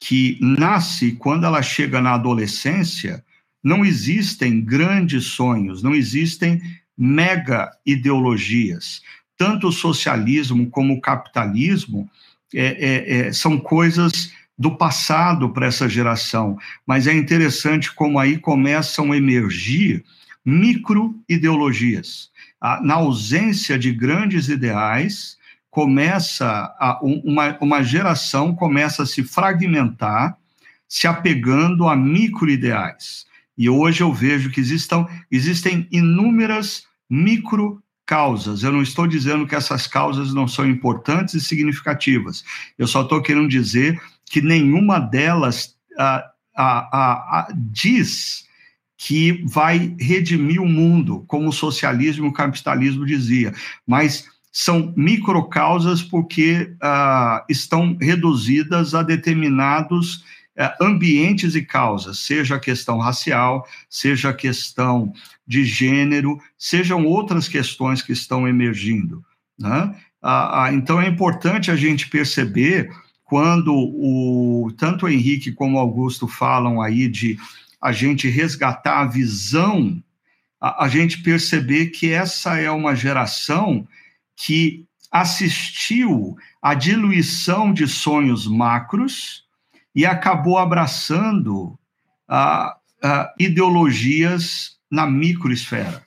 [0.00, 3.22] que nasce quando ela chega na adolescência,
[3.62, 6.60] não existem grandes sonhos, não existem
[6.96, 9.02] mega ideologias.
[9.36, 12.10] Tanto o socialismo como o capitalismo
[12.54, 18.38] é, é, é, são coisas do passado para essa geração, mas é interessante como aí
[18.38, 20.04] começam a emergir
[20.44, 22.30] micro-ideologias.
[22.60, 25.38] Ah, na ausência de grandes ideais,
[25.70, 26.46] começa
[26.78, 30.36] a, uma, uma geração começa a se fragmentar,
[30.88, 33.26] se apegando a microideais.
[33.56, 38.64] E hoje eu vejo que existam, existem inúmeras micro causas.
[38.64, 42.42] Eu não estou dizendo que essas causas não são importantes e significativas.
[42.76, 48.44] Eu só estou querendo dizer que nenhuma delas ah, ah, ah, diz
[48.96, 53.54] que vai redimir o mundo, como o socialismo e o capitalismo dizia,
[53.86, 60.24] mas são microcausas porque ah, estão reduzidas a determinados
[60.56, 65.12] é, ambientes e causas, seja a questão racial, seja a questão
[65.46, 69.24] de gênero, sejam outras questões que estão emergindo.
[69.58, 69.94] Né?
[70.20, 72.90] Ah, ah, então é importante a gente perceber
[73.24, 77.38] quando o, tanto o Henrique como o Augusto falam aí de
[77.80, 80.02] a gente resgatar a visão,
[80.60, 83.86] a, a gente perceber que essa é uma geração
[84.44, 89.44] que assistiu à diluição de sonhos macros
[89.94, 91.78] e acabou abraçando
[92.28, 96.02] a, a ideologias na microesfera.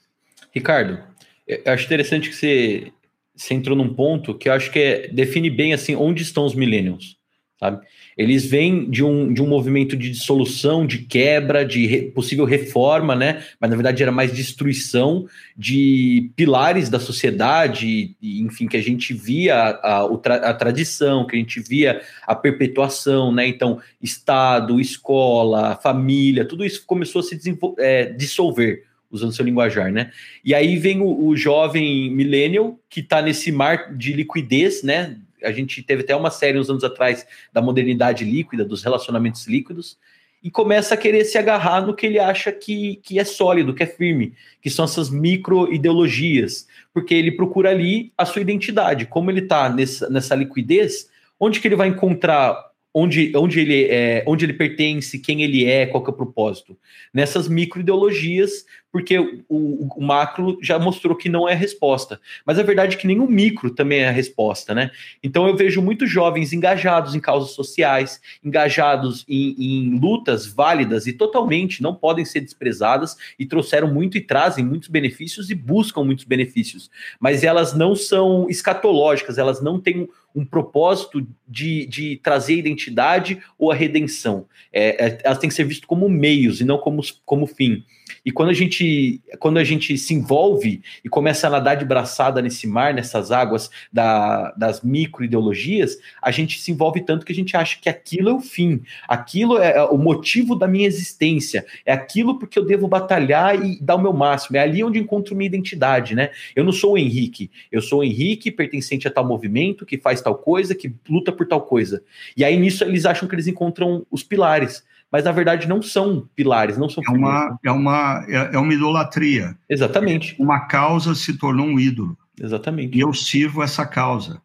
[0.52, 1.00] Ricardo,
[1.48, 2.94] eu acho interessante que você,
[3.36, 6.56] você entrou num ponto que eu acho que é, define bem assim onde estão os
[6.56, 7.18] millennials,
[7.60, 7.86] sabe?
[8.18, 13.16] Eles vêm de um, de um movimento de dissolução, de quebra, de re, possível reforma,
[13.16, 13.44] né?
[13.60, 19.56] Mas na verdade era mais destruição de pilares da sociedade, enfim, que a gente via
[19.56, 20.06] a, a,
[20.50, 23.48] a tradição, que a gente via a perpetuação, né?
[23.48, 27.40] Então, Estado, escola, família, tudo isso começou a se
[27.78, 30.12] é, dissolver usando seu linguajar, né?
[30.44, 35.18] E aí vem o, o jovem millennial que está nesse mar de liquidez, né?
[35.44, 39.98] A gente teve até uma série uns anos atrás da modernidade líquida, dos relacionamentos líquidos,
[40.44, 43.84] e começa a querer se agarrar no que ele acha que, que é sólido, que
[43.84, 49.06] é firme, que são essas micro-ideologias, porque ele procura ali a sua identidade.
[49.06, 54.24] Como ele está nessa, nessa liquidez, onde que ele vai encontrar onde, onde, ele, é,
[54.28, 56.78] onde ele pertence, quem ele é, qual é o propósito.
[57.14, 62.22] Nessas microideologias, porque o, o, macro já mostrou que não é a resposta.
[62.46, 64.92] Mas a verdade é que nenhum micro também é a resposta, né?
[65.24, 71.14] Então eu vejo muitos jovens engajados em causas sociais, engajados em, em lutas válidas e
[71.14, 76.26] totalmente não podem ser desprezadas e trouxeram muito e trazem muitos benefícios e buscam muitos
[76.26, 76.92] benefícios.
[77.20, 83.42] Mas elas não são escatológicas, elas não têm um propósito de, de trazer a identidade
[83.58, 84.46] ou a redenção.
[84.72, 87.84] É, é, elas têm que ser vistas como meios e não como, como fim.
[88.26, 92.42] E quando a gente quando a gente se envolve e começa a nadar de braçada
[92.42, 97.56] nesse mar, nessas águas da, das microideologias, a gente se envolve tanto que a gente
[97.56, 101.94] acha que aquilo é o fim, aquilo é, é o motivo da minha existência, é
[101.94, 105.48] aquilo porque eu devo batalhar e dar o meu máximo, é ali onde encontro minha
[105.48, 106.32] identidade, né?
[106.56, 110.22] Eu não sou o Henrique, eu sou o Henrique pertencente a tal movimento que faz
[110.22, 112.04] tal coisa, que luta por tal coisa.
[112.36, 116.28] E aí nisso eles acham que eles encontram os pilares mas na verdade não são
[116.36, 119.56] pilares, não são é uma é uma é, é, uma idolatria.
[119.70, 120.36] Exatamente.
[120.40, 122.18] Uma causa se tornou um ídolo.
[122.42, 122.98] Exatamente.
[122.98, 124.42] E eu sirvo essa causa.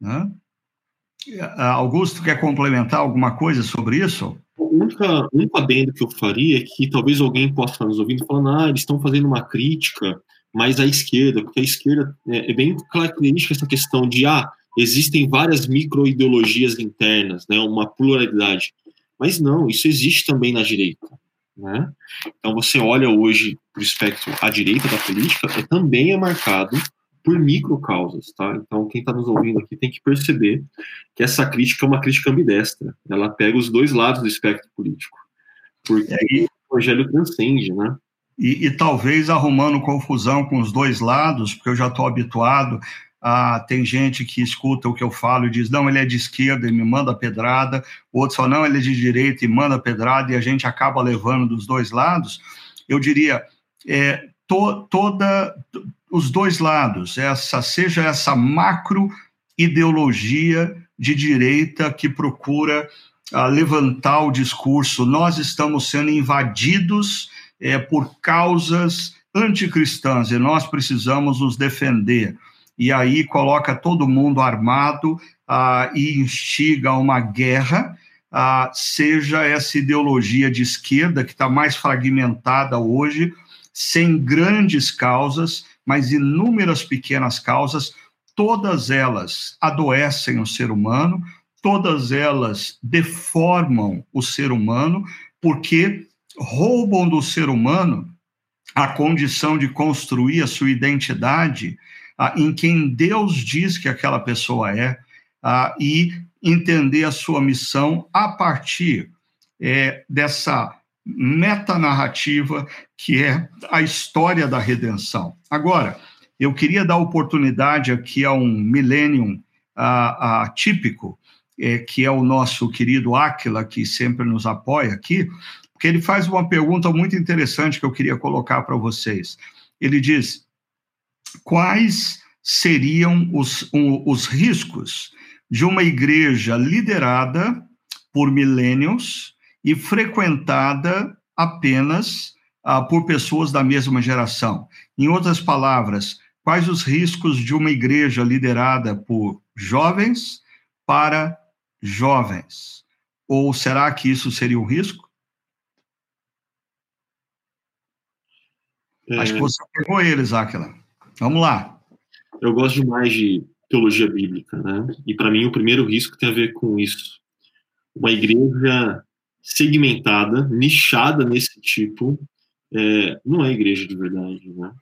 [0.00, 0.30] Né?
[1.58, 4.38] Augusto quer complementar alguma coisa sobre isso?
[4.56, 8.50] O único adendo que eu faria é que talvez alguém possa estar nos ouvindo falando,
[8.50, 10.20] ah, eles estão fazendo uma crítica
[10.54, 14.48] mais à esquerda, porque a esquerda é, é bem característica essa questão de, ah,
[14.78, 18.72] existem várias microideologias internas, né, uma pluralidade.
[19.18, 21.06] Mas não, isso existe também na direita.
[21.56, 21.90] Né?
[22.38, 26.76] Então você olha hoje para o espectro à direita da política, é, também é marcado
[27.24, 28.54] por microcausas, tá?
[28.54, 30.62] Então quem está nos ouvindo aqui tem que perceber
[31.14, 32.94] que essa crítica é uma crítica ambidestra.
[33.10, 35.18] Ela pega os dois lados do espectro político,
[35.84, 37.96] porque é, o evangelho transcende, né?
[38.38, 42.78] E, e, talvez arrumando confusão com os dois lados, porque eu já estou habituado
[43.28, 46.14] ah, tem gente que escuta o que eu falo e diz, não, ele é de
[46.14, 50.30] esquerda e me manda pedrada, outros falam, não, ele é de direita e manda pedrada,
[50.30, 52.40] e a gente acaba levando dos dois lados.
[52.88, 53.42] Eu diria,
[53.84, 55.56] é, to, toda,
[56.08, 59.10] os dois lados, essa seja essa macro
[59.58, 62.88] ideologia de direita que procura
[63.32, 67.28] ah, levantar o discurso, nós estamos sendo invadidos
[67.60, 72.38] é, por causas anticristãs e nós precisamos nos defender
[72.78, 77.96] e aí coloca todo mundo armado ah, e instiga uma guerra,
[78.30, 83.32] ah, seja essa ideologia de esquerda que está mais fragmentada hoje,
[83.72, 87.94] sem grandes causas, mas inúmeras pequenas causas,
[88.34, 91.22] todas elas adoecem o ser humano,
[91.62, 95.04] todas elas deformam o ser humano,
[95.40, 96.06] porque
[96.38, 98.08] roubam do ser humano
[98.74, 101.78] a condição de construir a sua identidade
[102.18, 104.98] ah, em quem Deus diz que aquela pessoa é
[105.42, 106.12] ah, e
[106.42, 109.10] entender a sua missão a partir
[109.60, 115.36] é, dessa metanarrativa que é a história da redenção.
[115.50, 115.98] Agora,
[116.38, 119.42] eu queria dar oportunidade aqui a um millennium
[119.74, 121.18] ah, ah, típico,
[121.58, 125.28] é, que é o nosso querido Aquila, que sempre nos apoia aqui,
[125.72, 129.36] porque ele faz uma pergunta muito interessante que eu queria colocar para vocês.
[129.80, 130.45] Ele diz:
[131.36, 135.12] quais seriam os, os riscos
[135.50, 137.62] de uma igreja liderada
[138.12, 139.34] por millennials
[139.64, 142.34] e frequentada apenas
[142.64, 144.68] ah, por pessoas da mesma geração.
[144.96, 150.40] Em outras palavras, quais os riscos de uma igreja liderada por jovens
[150.86, 151.38] para
[151.82, 152.84] jovens?
[153.28, 155.10] Ou será que isso seria um risco?
[159.08, 159.18] É...
[159.18, 160.85] Acho que você pegou eles, Aquila.
[161.18, 161.80] Vamos lá.
[162.40, 164.86] Eu gosto demais de teologia bíblica, né?
[165.06, 167.20] E para mim o primeiro risco tem a ver com isso.
[167.94, 169.02] Uma igreja
[169.42, 172.18] segmentada, nichada nesse tipo,
[172.74, 174.72] é, não é igreja de verdade, né?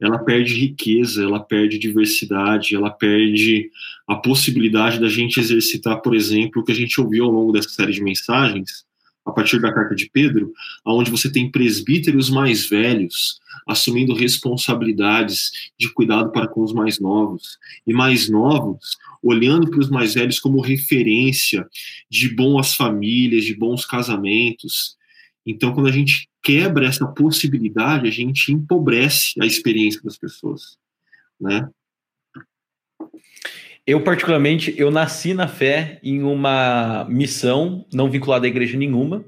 [0.00, 3.70] Ela perde riqueza, ela perde diversidade, ela perde
[4.06, 7.68] a possibilidade da gente exercitar, por exemplo, o que a gente ouviu ao longo dessa
[7.68, 8.86] série de mensagens,
[9.24, 10.52] a partir da carta de Pedro,
[10.84, 17.58] onde você tem presbíteros mais velhos assumindo responsabilidades de cuidado para com os mais novos,
[17.86, 21.68] e mais novos olhando para os mais velhos como referência
[22.08, 24.96] de boas famílias, de bons casamentos.
[25.46, 30.78] Então, quando a gente quebra essa possibilidade, a gente empobrece a experiência das pessoas,
[31.38, 31.68] né?
[33.90, 39.24] Eu, particularmente, eu nasci na fé em uma missão não vinculada à igreja nenhuma,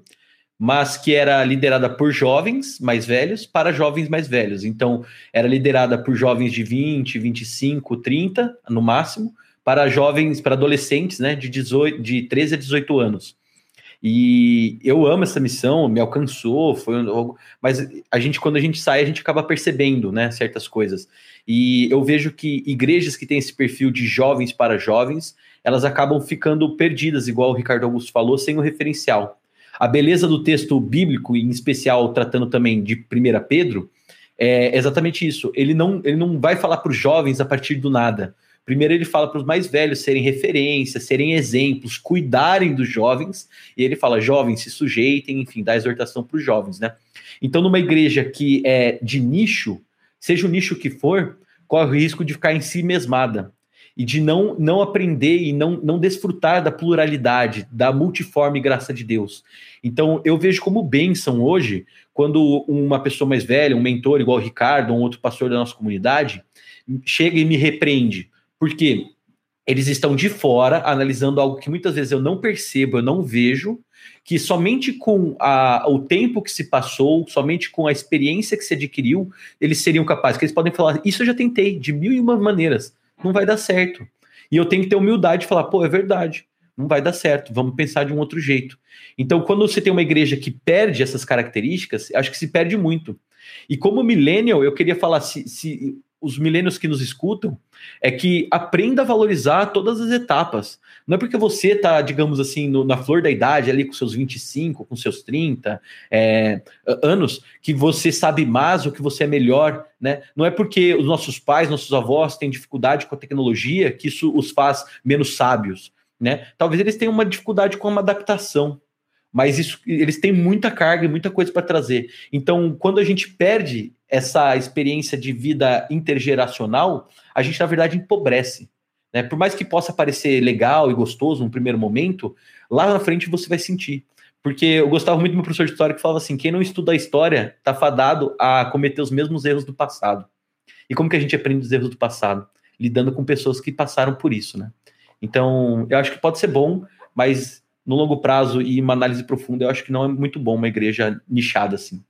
[0.57, 4.63] mas que era liderada por jovens mais velhos para jovens mais velhos.
[4.63, 9.35] Então, era liderada por jovens de 20, 25, 30, no máximo,
[9.65, 13.37] para jovens, para adolescentes, né, de, 18, de 13 a 18 anos.
[14.03, 18.81] E eu amo essa missão, me alcançou, foi um, mas a gente quando a gente
[18.81, 21.09] sai, a gente acaba percebendo, né, certas coisas.
[21.47, 26.21] E eu vejo que igrejas que têm esse perfil de jovens para jovens, elas acabam
[26.21, 29.41] ficando perdidas, igual o Ricardo Augusto falou, sem o referencial.
[29.79, 33.89] A beleza do texto bíblico, em especial tratando também de 1 Pedro,
[34.37, 35.53] é exatamente isso.
[35.55, 38.35] Ele não, ele não vai falar para os jovens a partir do nada.
[38.65, 43.83] Primeiro ele fala para os mais velhos serem referência, serem exemplos, cuidarem dos jovens, e
[43.83, 46.95] ele fala, jovens, se sujeitem, enfim, dá exortação para os jovens, né?
[47.41, 49.81] Então, numa igreja que é de nicho,
[50.21, 53.53] seja o nicho que for, corre o risco de ficar em si mesmada
[53.97, 59.03] e de não, não aprender e não, não desfrutar da pluralidade, da multiforme graça de
[59.05, 59.43] Deus.
[59.83, 61.85] Então, eu vejo como bênção hoje,
[62.15, 65.75] quando uma pessoa mais velha, um mentor igual o Ricardo, um outro pastor da nossa
[65.75, 66.43] comunidade,
[67.05, 68.31] chega e me repreende
[68.63, 69.07] porque
[69.67, 73.81] eles estão de fora analisando algo que muitas vezes eu não percebo, eu não vejo,
[74.23, 78.75] que somente com a, o tempo que se passou, somente com a experiência que se
[78.75, 79.29] adquiriu,
[79.61, 80.39] eles seriam capazes.
[80.39, 82.95] Que eles podem falar, isso eu já tentei de mil e uma maneiras,
[83.25, 84.07] não vai dar certo.
[84.49, 86.47] E eu tenho que ter humildade de falar, pô, é verdade,
[86.77, 88.79] não vai dar certo, vamos pensar de um outro jeito.
[89.19, 93.19] Então, quando você tem uma igreja que perde essas características, acho que se perde muito.
[93.69, 97.59] E como millennial, eu queria falar, se, se os milênios que nos escutam,
[98.01, 100.79] é que aprenda a valorizar todas as etapas.
[101.07, 104.15] Não é porque você está, digamos assim, no, na flor da idade, ali com seus
[104.15, 106.63] 25, com seus 30 é,
[107.03, 110.23] anos, que você sabe mais ou que você é melhor, né?
[110.37, 114.33] Não é porque os nossos pais, nossos avós têm dificuldade com a tecnologia que isso
[114.35, 116.47] os faz menos sábios, né?
[116.57, 118.81] Talvez eles tenham uma dificuldade com uma adaptação,
[119.33, 122.11] mas isso, eles têm muita carga e muita coisa para trazer.
[122.31, 128.69] Então, quando a gente perde essa experiência de vida intergeracional, a gente, na verdade, empobrece.
[129.13, 129.23] Né?
[129.23, 132.37] Por mais que possa parecer legal e gostoso no primeiro momento,
[132.71, 134.05] lá na frente você vai sentir.
[134.43, 136.93] Porque eu gostava muito do meu professor de história que falava assim: quem não estuda
[136.93, 140.27] a história está fadado a cometer os mesmos erros do passado.
[140.91, 142.47] E como que a gente aprende os erros do passado?
[142.79, 144.71] Lidando com pessoas que passaram por isso, né?
[145.21, 149.65] Então, eu acho que pode ser bom, mas no longo prazo e uma análise profunda,
[149.65, 152.03] eu acho que não é muito bom uma igreja nichada assim.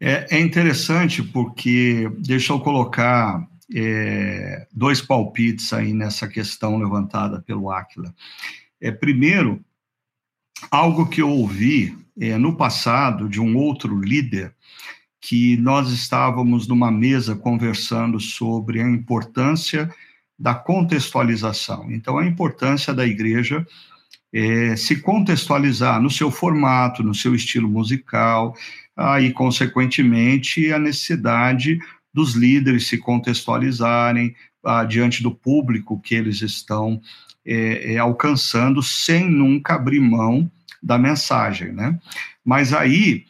[0.00, 7.70] É, é interessante porque, deixa eu colocar é, dois palpites aí nessa questão levantada pelo
[7.70, 8.12] Aquila.
[8.80, 9.64] É, primeiro,
[10.70, 14.54] algo que eu ouvi é, no passado de um outro líder,
[15.20, 19.88] que nós estávamos numa mesa conversando sobre a importância
[20.36, 21.92] da contextualização.
[21.92, 23.64] Então, a importância da igreja
[24.32, 28.56] é, se contextualizar no seu formato, no seu estilo musical,
[28.96, 31.78] aí, consequentemente, a necessidade
[32.12, 37.00] dos líderes se contextualizarem ah, diante do público que eles estão
[37.44, 40.50] é, é, alcançando, sem nunca abrir mão
[40.82, 41.98] da mensagem, né?
[42.44, 43.24] Mas aí,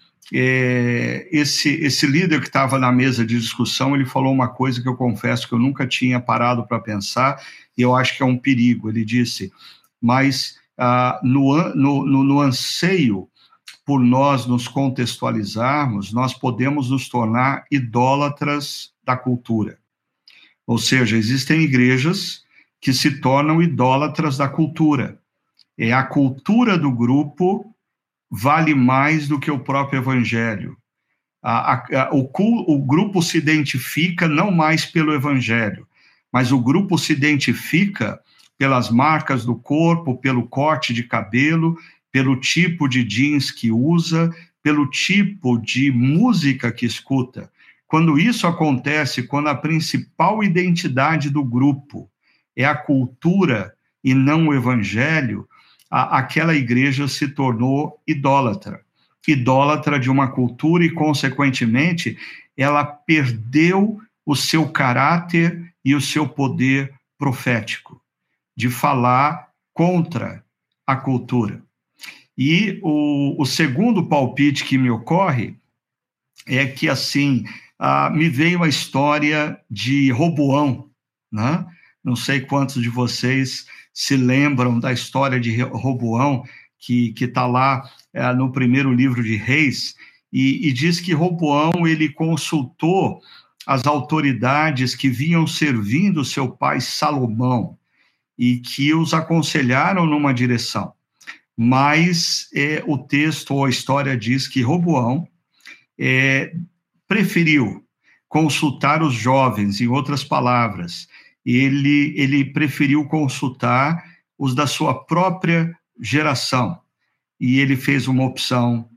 [1.30, 4.94] esse, esse líder que estava na mesa de discussão, ele falou uma coisa que eu
[4.96, 7.42] confesso que eu nunca tinha parado para pensar,
[7.76, 8.88] e eu acho que é um perigo.
[8.88, 9.52] Ele disse,
[10.00, 13.28] mas ah, no, no, no, no anseio
[13.84, 19.78] por nós nos contextualizarmos, nós podemos nos tornar idólatras da cultura.
[20.66, 22.44] Ou seja, existem igrejas
[22.80, 25.18] que se tornam idólatras da cultura.
[25.76, 27.74] É a cultura do grupo
[28.30, 30.76] vale mais do que o próprio evangelho.
[31.42, 32.30] A, a, a, o,
[32.66, 35.86] o grupo se identifica não mais pelo evangelho,
[36.32, 38.20] mas o grupo se identifica
[38.58, 41.76] pelas marcas do corpo, pelo corte de cabelo,
[42.12, 44.30] pelo tipo de jeans que usa,
[44.62, 47.50] pelo tipo de música que escuta.
[47.88, 52.08] Quando isso acontece, quando a principal identidade do grupo
[52.56, 53.74] é a cultura
[54.04, 55.48] e não o evangelho,
[55.90, 58.80] a, aquela igreja se tornou idólatra.
[59.26, 62.18] Idólatra de uma cultura e, consequentemente,
[62.56, 68.01] ela perdeu o seu caráter e o seu poder profético
[68.56, 70.44] de falar contra
[70.86, 71.62] a cultura.
[72.36, 75.56] E o, o segundo palpite que me ocorre
[76.46, 77.44] é que, assim,
[77.78, 80.90] ah, me veio a história de Roboão,
[81.30, 81.66] né?
[82.02, 86.42] Não sei quantos de vocês se lembram da história de Roboão,
[86.78, 89.94] que está lá é, no primeiro livro de Reis,
[90.32, 93.20] e, e diz que Roboão ele consultou
[93.66, 97.78] as autoridades que vinham servindo seu pai Salomão
[98.42, 100.92] e que os aconselharam numa direção.
[101.56, 105.28] Mas é, o texto ou a história diz que Roboão
[105.96, 106.52] é,
[107.06, 107.84] preferiu
[108.28, 111.06] consultar os jovens, em outras palavras,
[111.46, 114.02] ele, ele preferiu consultar
[114.36, 116.80] os da sua própria geração
[117.38, 118.90] e ele fez uma opção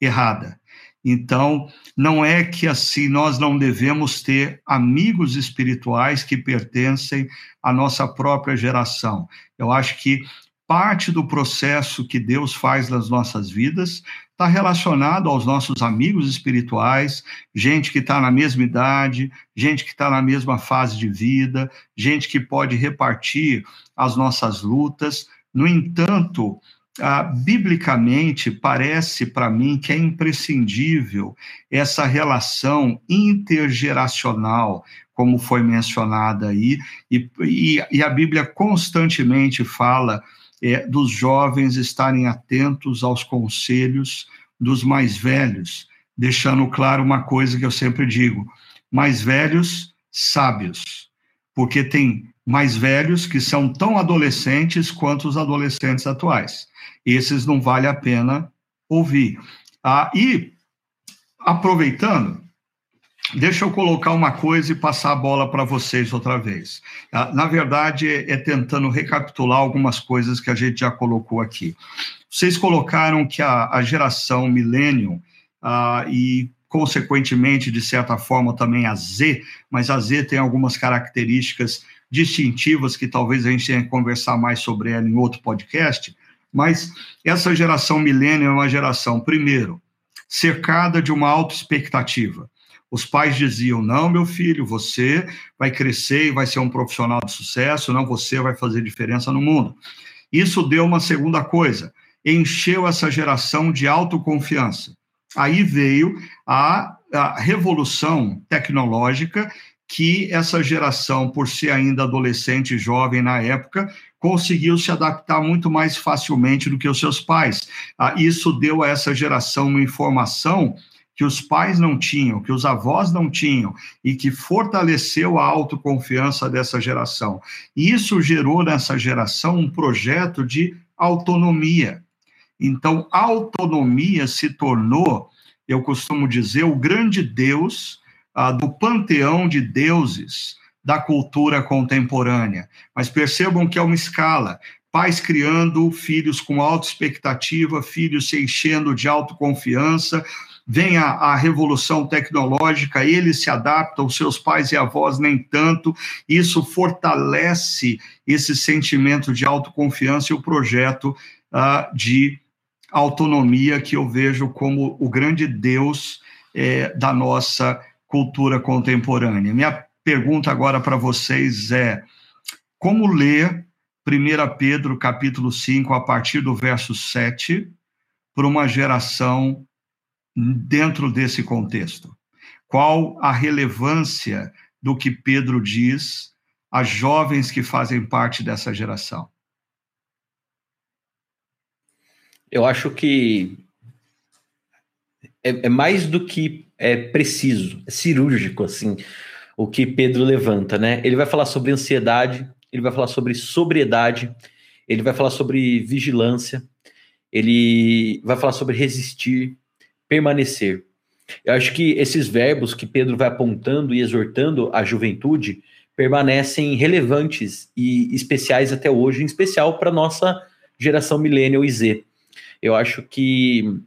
[0.00, 0.57] errada.
[1.04, 7.28] Então, não é que assim nós não devemos ter amigos espirituais que pertencem
[7.62, 9.28] à nossa própria geração.
[9.56, 10.22] Eu acho que
[10.66, 14.02] parte do processo que Deus faz nas nossas vidas
[14.38, 20.08] está relacionado aos nossos amigos espirituais, gente que está na mesma idade, gente que está
[20.08, 23.64] na mesma fase de vida, gente que pode repartir
[23.96, 25.26] as nossas lutas.
[25.52, 26.60] No entanto,
[27.00, 31.36] ah, biblicamente, parece para mim que é imprescindível
[31.70, 34.84] essa relação intergeracional,
[35.14, 36.78] como foi mencionada aí,
[37.10, 40.22] e, e, e a Bíblia constantemente fala
[40.62, 44.26] é, dos jovens estarem atentos aos conselhos
[44.60, 48.46] dos mais velhos, deixando claro uma coisa que eu sempre digo:
[48.90, 51.08] mais velhos, sábios,
[51.54, 56.67] porque tem mais velhos que são tão adolescentes quanto os adolescentes atuais.
[57.04, 58.52] Esses não vale a pena
[58.88, 59.38] ouvir.
[59.82, 60.52] Ah, e,
[61.40, 62.48] aproveitando,
[63.34, 66.80] Deixa eu colocar uma coisa e passar a bola para vocês outra vez.
[67.12, 71.76] Ah, na verdade, é, é tentando recapitular algumas coisas que a gente já colocou aqui.
[72.30, 75.20] Vocês colocaram que a, a geração millennium
[75.60, 81.84] ah, e, consequentemente, de certa forma, também a Z, mas a Z tem algumas características
[82.10, 86.16] distintivas que talvez a gente tenha que conversar mais sobre ela em outro podcast.
[86.52, 86.92] Mas
[87.24, 89.80] essa geração millennium é uma geração, primeiro,
[90.28, 92.48] cercada de uma alta expectativa
[92.90, 95.26] os pais diziam: não, meu filho, você
[95.58, 99.40] vai crescer e vai ser um profissional de sucesso, não, você vai fazer diferença no
[99.40, 99.74] mundo.
[100.32, 101.92] Isso deu uma segunda coisa,
[102.24, 104.94] encheu essa geração de autoconfiança.
[105.36, 109.50] Aí veio a, a revolução tecnológica
[109.88, 115.70] que essa geração, por ser ainda adolescente e jovem na época, conseguiu se adaptar muito
[115.70, 117.66] mais facilmente do que os seus pais.
[117.98, 120.76] Ah, isso deu a essa geração uma informação
[121.16, 123.74] que os pais não tinham, que os avós não tinham,
[124.04, 127.40] e que fortaleceu a autoconfiança dessa geração.
[127.74, 132.04] E isso gerou nessa geração um projeto de autonomia.
[132.60, 135.28] Então, autonomia se tornou,
[135.66, 138.00] eu costumo dizer, o grande Deus
[138.52, 142.68] do panteão de deuses da cultura contemporânea.
[142.94, 144.58] Mas percebam que é uma escala
[144.90, 150.24] pais criando filhos com alta expectativa, filhos se enchendo de autoconfiança,
[150.66, 155.94] vem a, a, revolução tecnológica, eles se adaptam, seus pais e avós nem tanto,
[156.28, 161.16] isso fortalece esse sentimento de autoconfiança e o projeto
[161.52, 162.38] uh, de
[162.90, 166.20] autonomia que eu vejo como o grande Deus
[166.54, 167.78] eh, da nossa
[168.08, 169.54] cultura contemporânea.
[169.54, 172.02] Minha pergunta agora para vocês é:
[172.78, 173.68] como ler
[174.06, 177.70] 1 Pedro capítulo 5, a partir do verso 7,
[178.34, 179.66] para uma geração
[180.34, 182.16] dentro desse contexto?
[182.66, 184.52] Qual a relevância
[184.82, 186.34] do que Pedro diz
[186.70, 189.28] às jovens que fazem parte dessa geração?
[192.50, 193.58] Eu acho que
[195.42, 198.96] é, é mais do que é preciso, é cirúrgico, assim,
[199.56, 201.00] o que Pedro levanta, né?
[201.04, 204.30] Ele vai falar sobre ansiedade, ele vai falar sobre sobriedade,
[204.86, 206.62] ele vai falar sobre vigilância,
[207.32, 209.56] ele vai falar sobre resistir,
[210.08, 210.84] permanecer.
[211.44, 215.62] Eu acho que esses verbos que Pedro vai apontando e exortando a juventude
[215.94, 220.40] permanecem relevantes e especiais até hoje, em especial para nossa
[220.78, 222.04] geração millennial e Z.
[222.62, 223.78] Eu acho que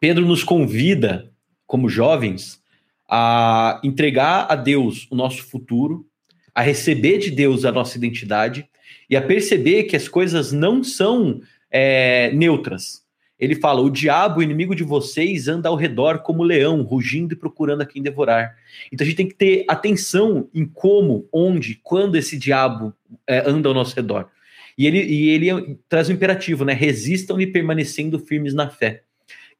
[0.00, 1.30] Pedro nos convida,
[1.72, 2.60] como jovens,
[3.08, 6.06] a entregar a Deus o nosso futuro,
[6.54, 8.68] a receber de Deus a nossa identidade
[9.08, 13.00] e a perceber que as coisas não são é, neutras.
[13.38, 17.38] Ele fala: o diabo, o inimigo de vocês, anda ao redor como leão, rugindo e
[17.38, 18.54] procurando a quem devorar.
[18.92, 22.92] Então a gente tem que ter atenção em como, onde, quando esse diabo
[23.26, 24.28] é, anda ao nosso redor.
[24.76, 26.74] E ele, e ele traz um imperativo, né?
[26.74, 29.04] Resistam e permanecendo firmes na fé.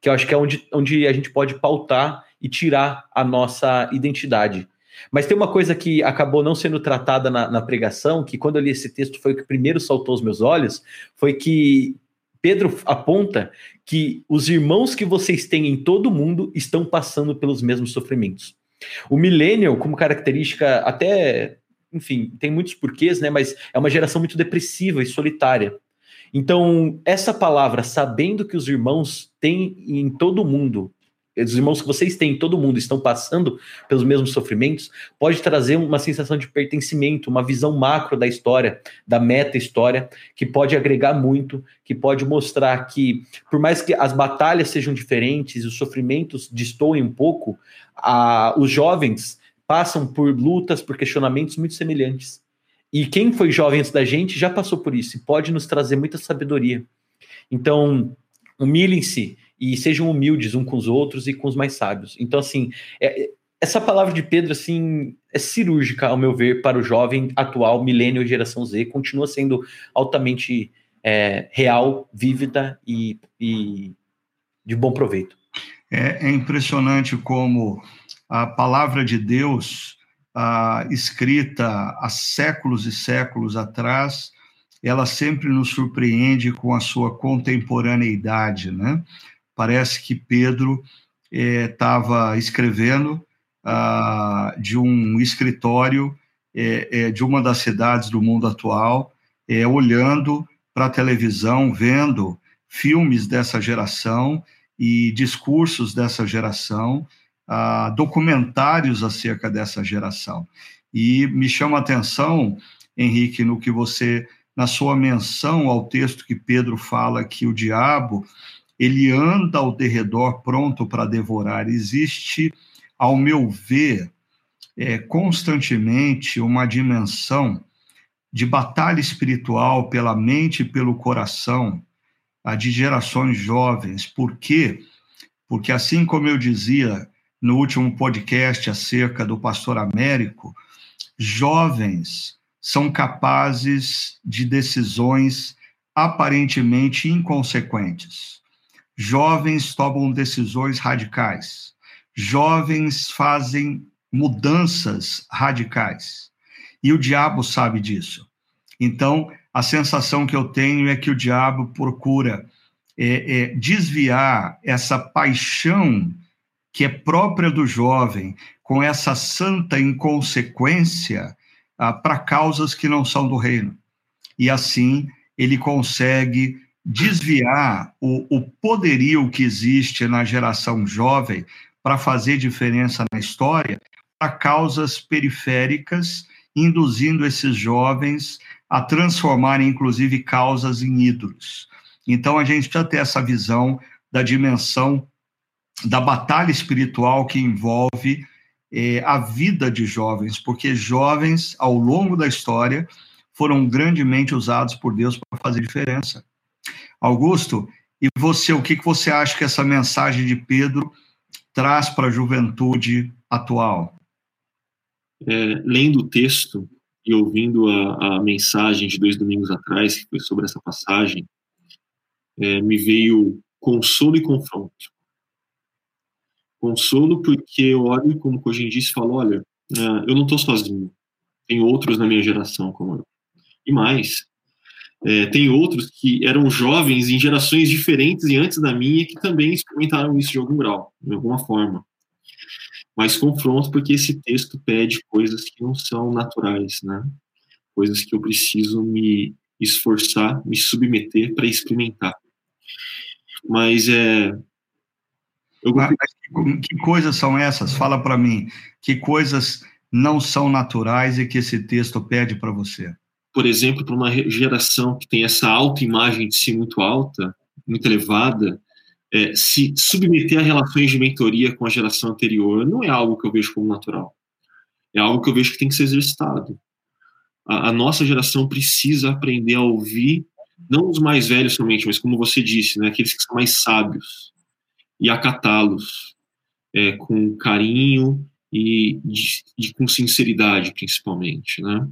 [0.03, 3.89] Que eu acho que é onde, onde a gente pode pautar e tirar a nossa
[3.93, 4.67] identidade.
[5.09, 8.61] Mas tem uma coisa que acabou não sendo tratada na, na, pregação, que quando eu
[8.61, 10.83] li esse texto foi o que primeiro saltou aos meus olhos,
[11.15, 11.95] foi que
[12.41, 13.49] Pedro aponta
[13.85, 18.55] que os irmãos que vocês têm em todo o mundo estão passando pelos mesmos sofrimentos.
[19.09, 21.57] O millennial, como característica, até,
[21.91, 23.29] enfim, tem muitos porquês, né?
[23.29, 25.73] Mas é uma geração muito depressiva e solitária.
[26.33, 30.91] Então, essa palavra, sabendo que os irmãos têm em todo mundo
[31.35, 33.59] os irmãos que vocês têm, todo mundo estão passando
[33.89, 39.19] pelos mesmos sofrimentos, pode trazer uma sensação de pertencimento, uma visão macro da história, da
[39.19, 44.93] meta-história, que pode agregar muito, que pode mostrar que, por mais que as batalhas sejam
[44.93, 47.57] diferentes, os sofrimentos destoem um pouco,
[47.95, 52.42] a, os jovens passam por lutas, por questionamentos muito semelhantes.
[52.93, 55.95] E quem foi jovem antes da gente já passou por isso e pode nos trazer
[55.95, 56.85] muita sabedoria.
[57.49, 58.15] Então,
[58.59, 62.15] humilhem-se e sejam humildes uns com os outros e com os mais sábios.
[62.19, 62.71] Então, assim,
[63.01, 67.83] é, essa palavra de Pedro, assim, é cirúrgica, ao meu ver, para o jovem atual,
[67.83, 70.71] milênio geração Z, continua sendo altamente
[71.01, 73.93] é, real, vívida e, e,
[74.65, 75.35] de bom proveito.
[75.89, 77.81] É, é, impressionante como
[78.27, 79.97] a palavra de Deus,
[80.33, 84.31] a, escrita há séculos e séculos atrás,
[84.81, 89.01] ela sempre nos surpreende com a sua contemporaneidade, né?
[89.55, 90.83] Parece que Pedro
[91.31, 93.25] estava é, escrevendo
[93.63, 96.17] ah, de um escritório
[96.53, 99.13] é, é, de uma das cidades do mundo atual,
[99.47, 104.43] é, olhando para a televisão, vendo filmes dessa geração
[104.77, 107.07] e discursos dessa geração,
[107.47, 110.47] ah, documentários acerca dessa geração.
[110.93, 112.57] E me chama a atenção,
[112.95, 118.25] Henrique, no que você, na sua menção ao texto que Pedro fala que o diabo
[118.77, 121.67] ele anda ao derredor pronto para devorar.
[121.67, 122.53] Existe,
[122.97, 124.11] ao meu ver,
[124.77, 127.63] é, constantemente uma dimensão
[128.31, 131.83] de batalha espiritual pela mente e pelo coração
[132.43, 134.05] a de gerações jovens.
[134.05, 134.83] Por quê?
[135.47, 137.07] Porque, assim como eu dizia
[137.43, 140.55] no último podcast acerca do pastor Américo,
[141.19, 145.53] jovens são capazes de decisões
[145.93, 148.39] aparentemente inconsequentes.
[148.95, 151.73] Jovens tomam decisões radicais.
[152.15, 156.31] Jovens fazem mudanças radicais.
[156.81, 158.25] E o diabo sabe disso.
[158.79, 162.49] Então, a sensação que eu tenho é que o diabo procura
[162.97, 166.09] é, é, desviar essa paixão
[166.73, 171.37] que é própria do jovem, com essa santa inconsequência,
[171.77, 173.77] ah, para causas que não são do reino.
[174.37, 175.07] E assim
[175.37, 181.45] ele consegue desviar o, o poderio que existe na geração jovem
[181.81, 183.79] para fazer diferença na história
[184.19, 191.67] para causas periféricas, induzindo esses jovens a transformarem, inclusive, causas em ídolos.
[192.07, 193.79] Então, a gente precisa ter essa visão
[194.11, 195.07] da dimensão
[195.85, 198.25] da batalha espiritual que envolve
[198.71, 202.87] eh, a vida de jovens, porque jovens, ao longo da história,
[203.33, 206.23] foram grandemente usados por Deus para fazer diferença.
[207.01, 207.67] Augusto,
[208.01, 210.91] e você, o que, que você acha que essa mensagem de Pedro
[211.53, 213.95] traz para a juventude atual?
[215.25, 216.69] É, lendo o texto
[217.05, 221.25] e ouvindo a, a, mensagem de dois domingos atrás, que foi sobre essa passagem,
[222.39, 224.92] é, me veio consolo e confronto.
[226.63, 229.43] Consolo porque eu olho, como o Cogin disse, falo, olha,
[229.75, 230.89] é, eu não estou sozinho,
[231.45, 233.07] tem outros na minha geração como eu.
[233.67, 234.25] E mais,
[235.03, 239.53] é, tem outros que eram jovens em gerações diferentes e antes da minha que também
[239.53, 241.85] experimentaram isso de algum grau, de alguma forma.
[242.95, 247.03] Mas confronto porque esse texto pede coisas que não são naturais, né?
[247.75, 252.15] Coisas que eu preciso me esforçar, me submeter para experimentar.
[253.49, 254.31] Mas é.
[255.65, 255.95] Mas,
[256.61, 257.73] que coisas são essas?
[257.73, 258.47] Fala para mim.
[258.81, 262.93] Que coisas não são naturais e que esse texto pede para você?
[263.33, 267.35] Por exemplo, para uma geração que tem essa autoimagem de si muito alta,
[267.67, 268.59] muito elevada,
[269.13, 273.27] é, se submeter a relações de mentoria com a geração anterior não é algo que
[273.27, 274.15] eu vejo como natural.
[274.93, 276.59] É algo que eu vejo que tem que ser exercitado.
[277.47, 280.25] A, a nossa geração precisa aprender a ouvir,
[280.69, 284.32] não os mais velhos somente, mas como você disse, né, aqueles que são mais sábios,
[285.03, 286.15] e acatá-los
[286.73, 291.61] é, com carinho e de, de, com sinceridade, principalmente.
[291.61, 291.87] Né?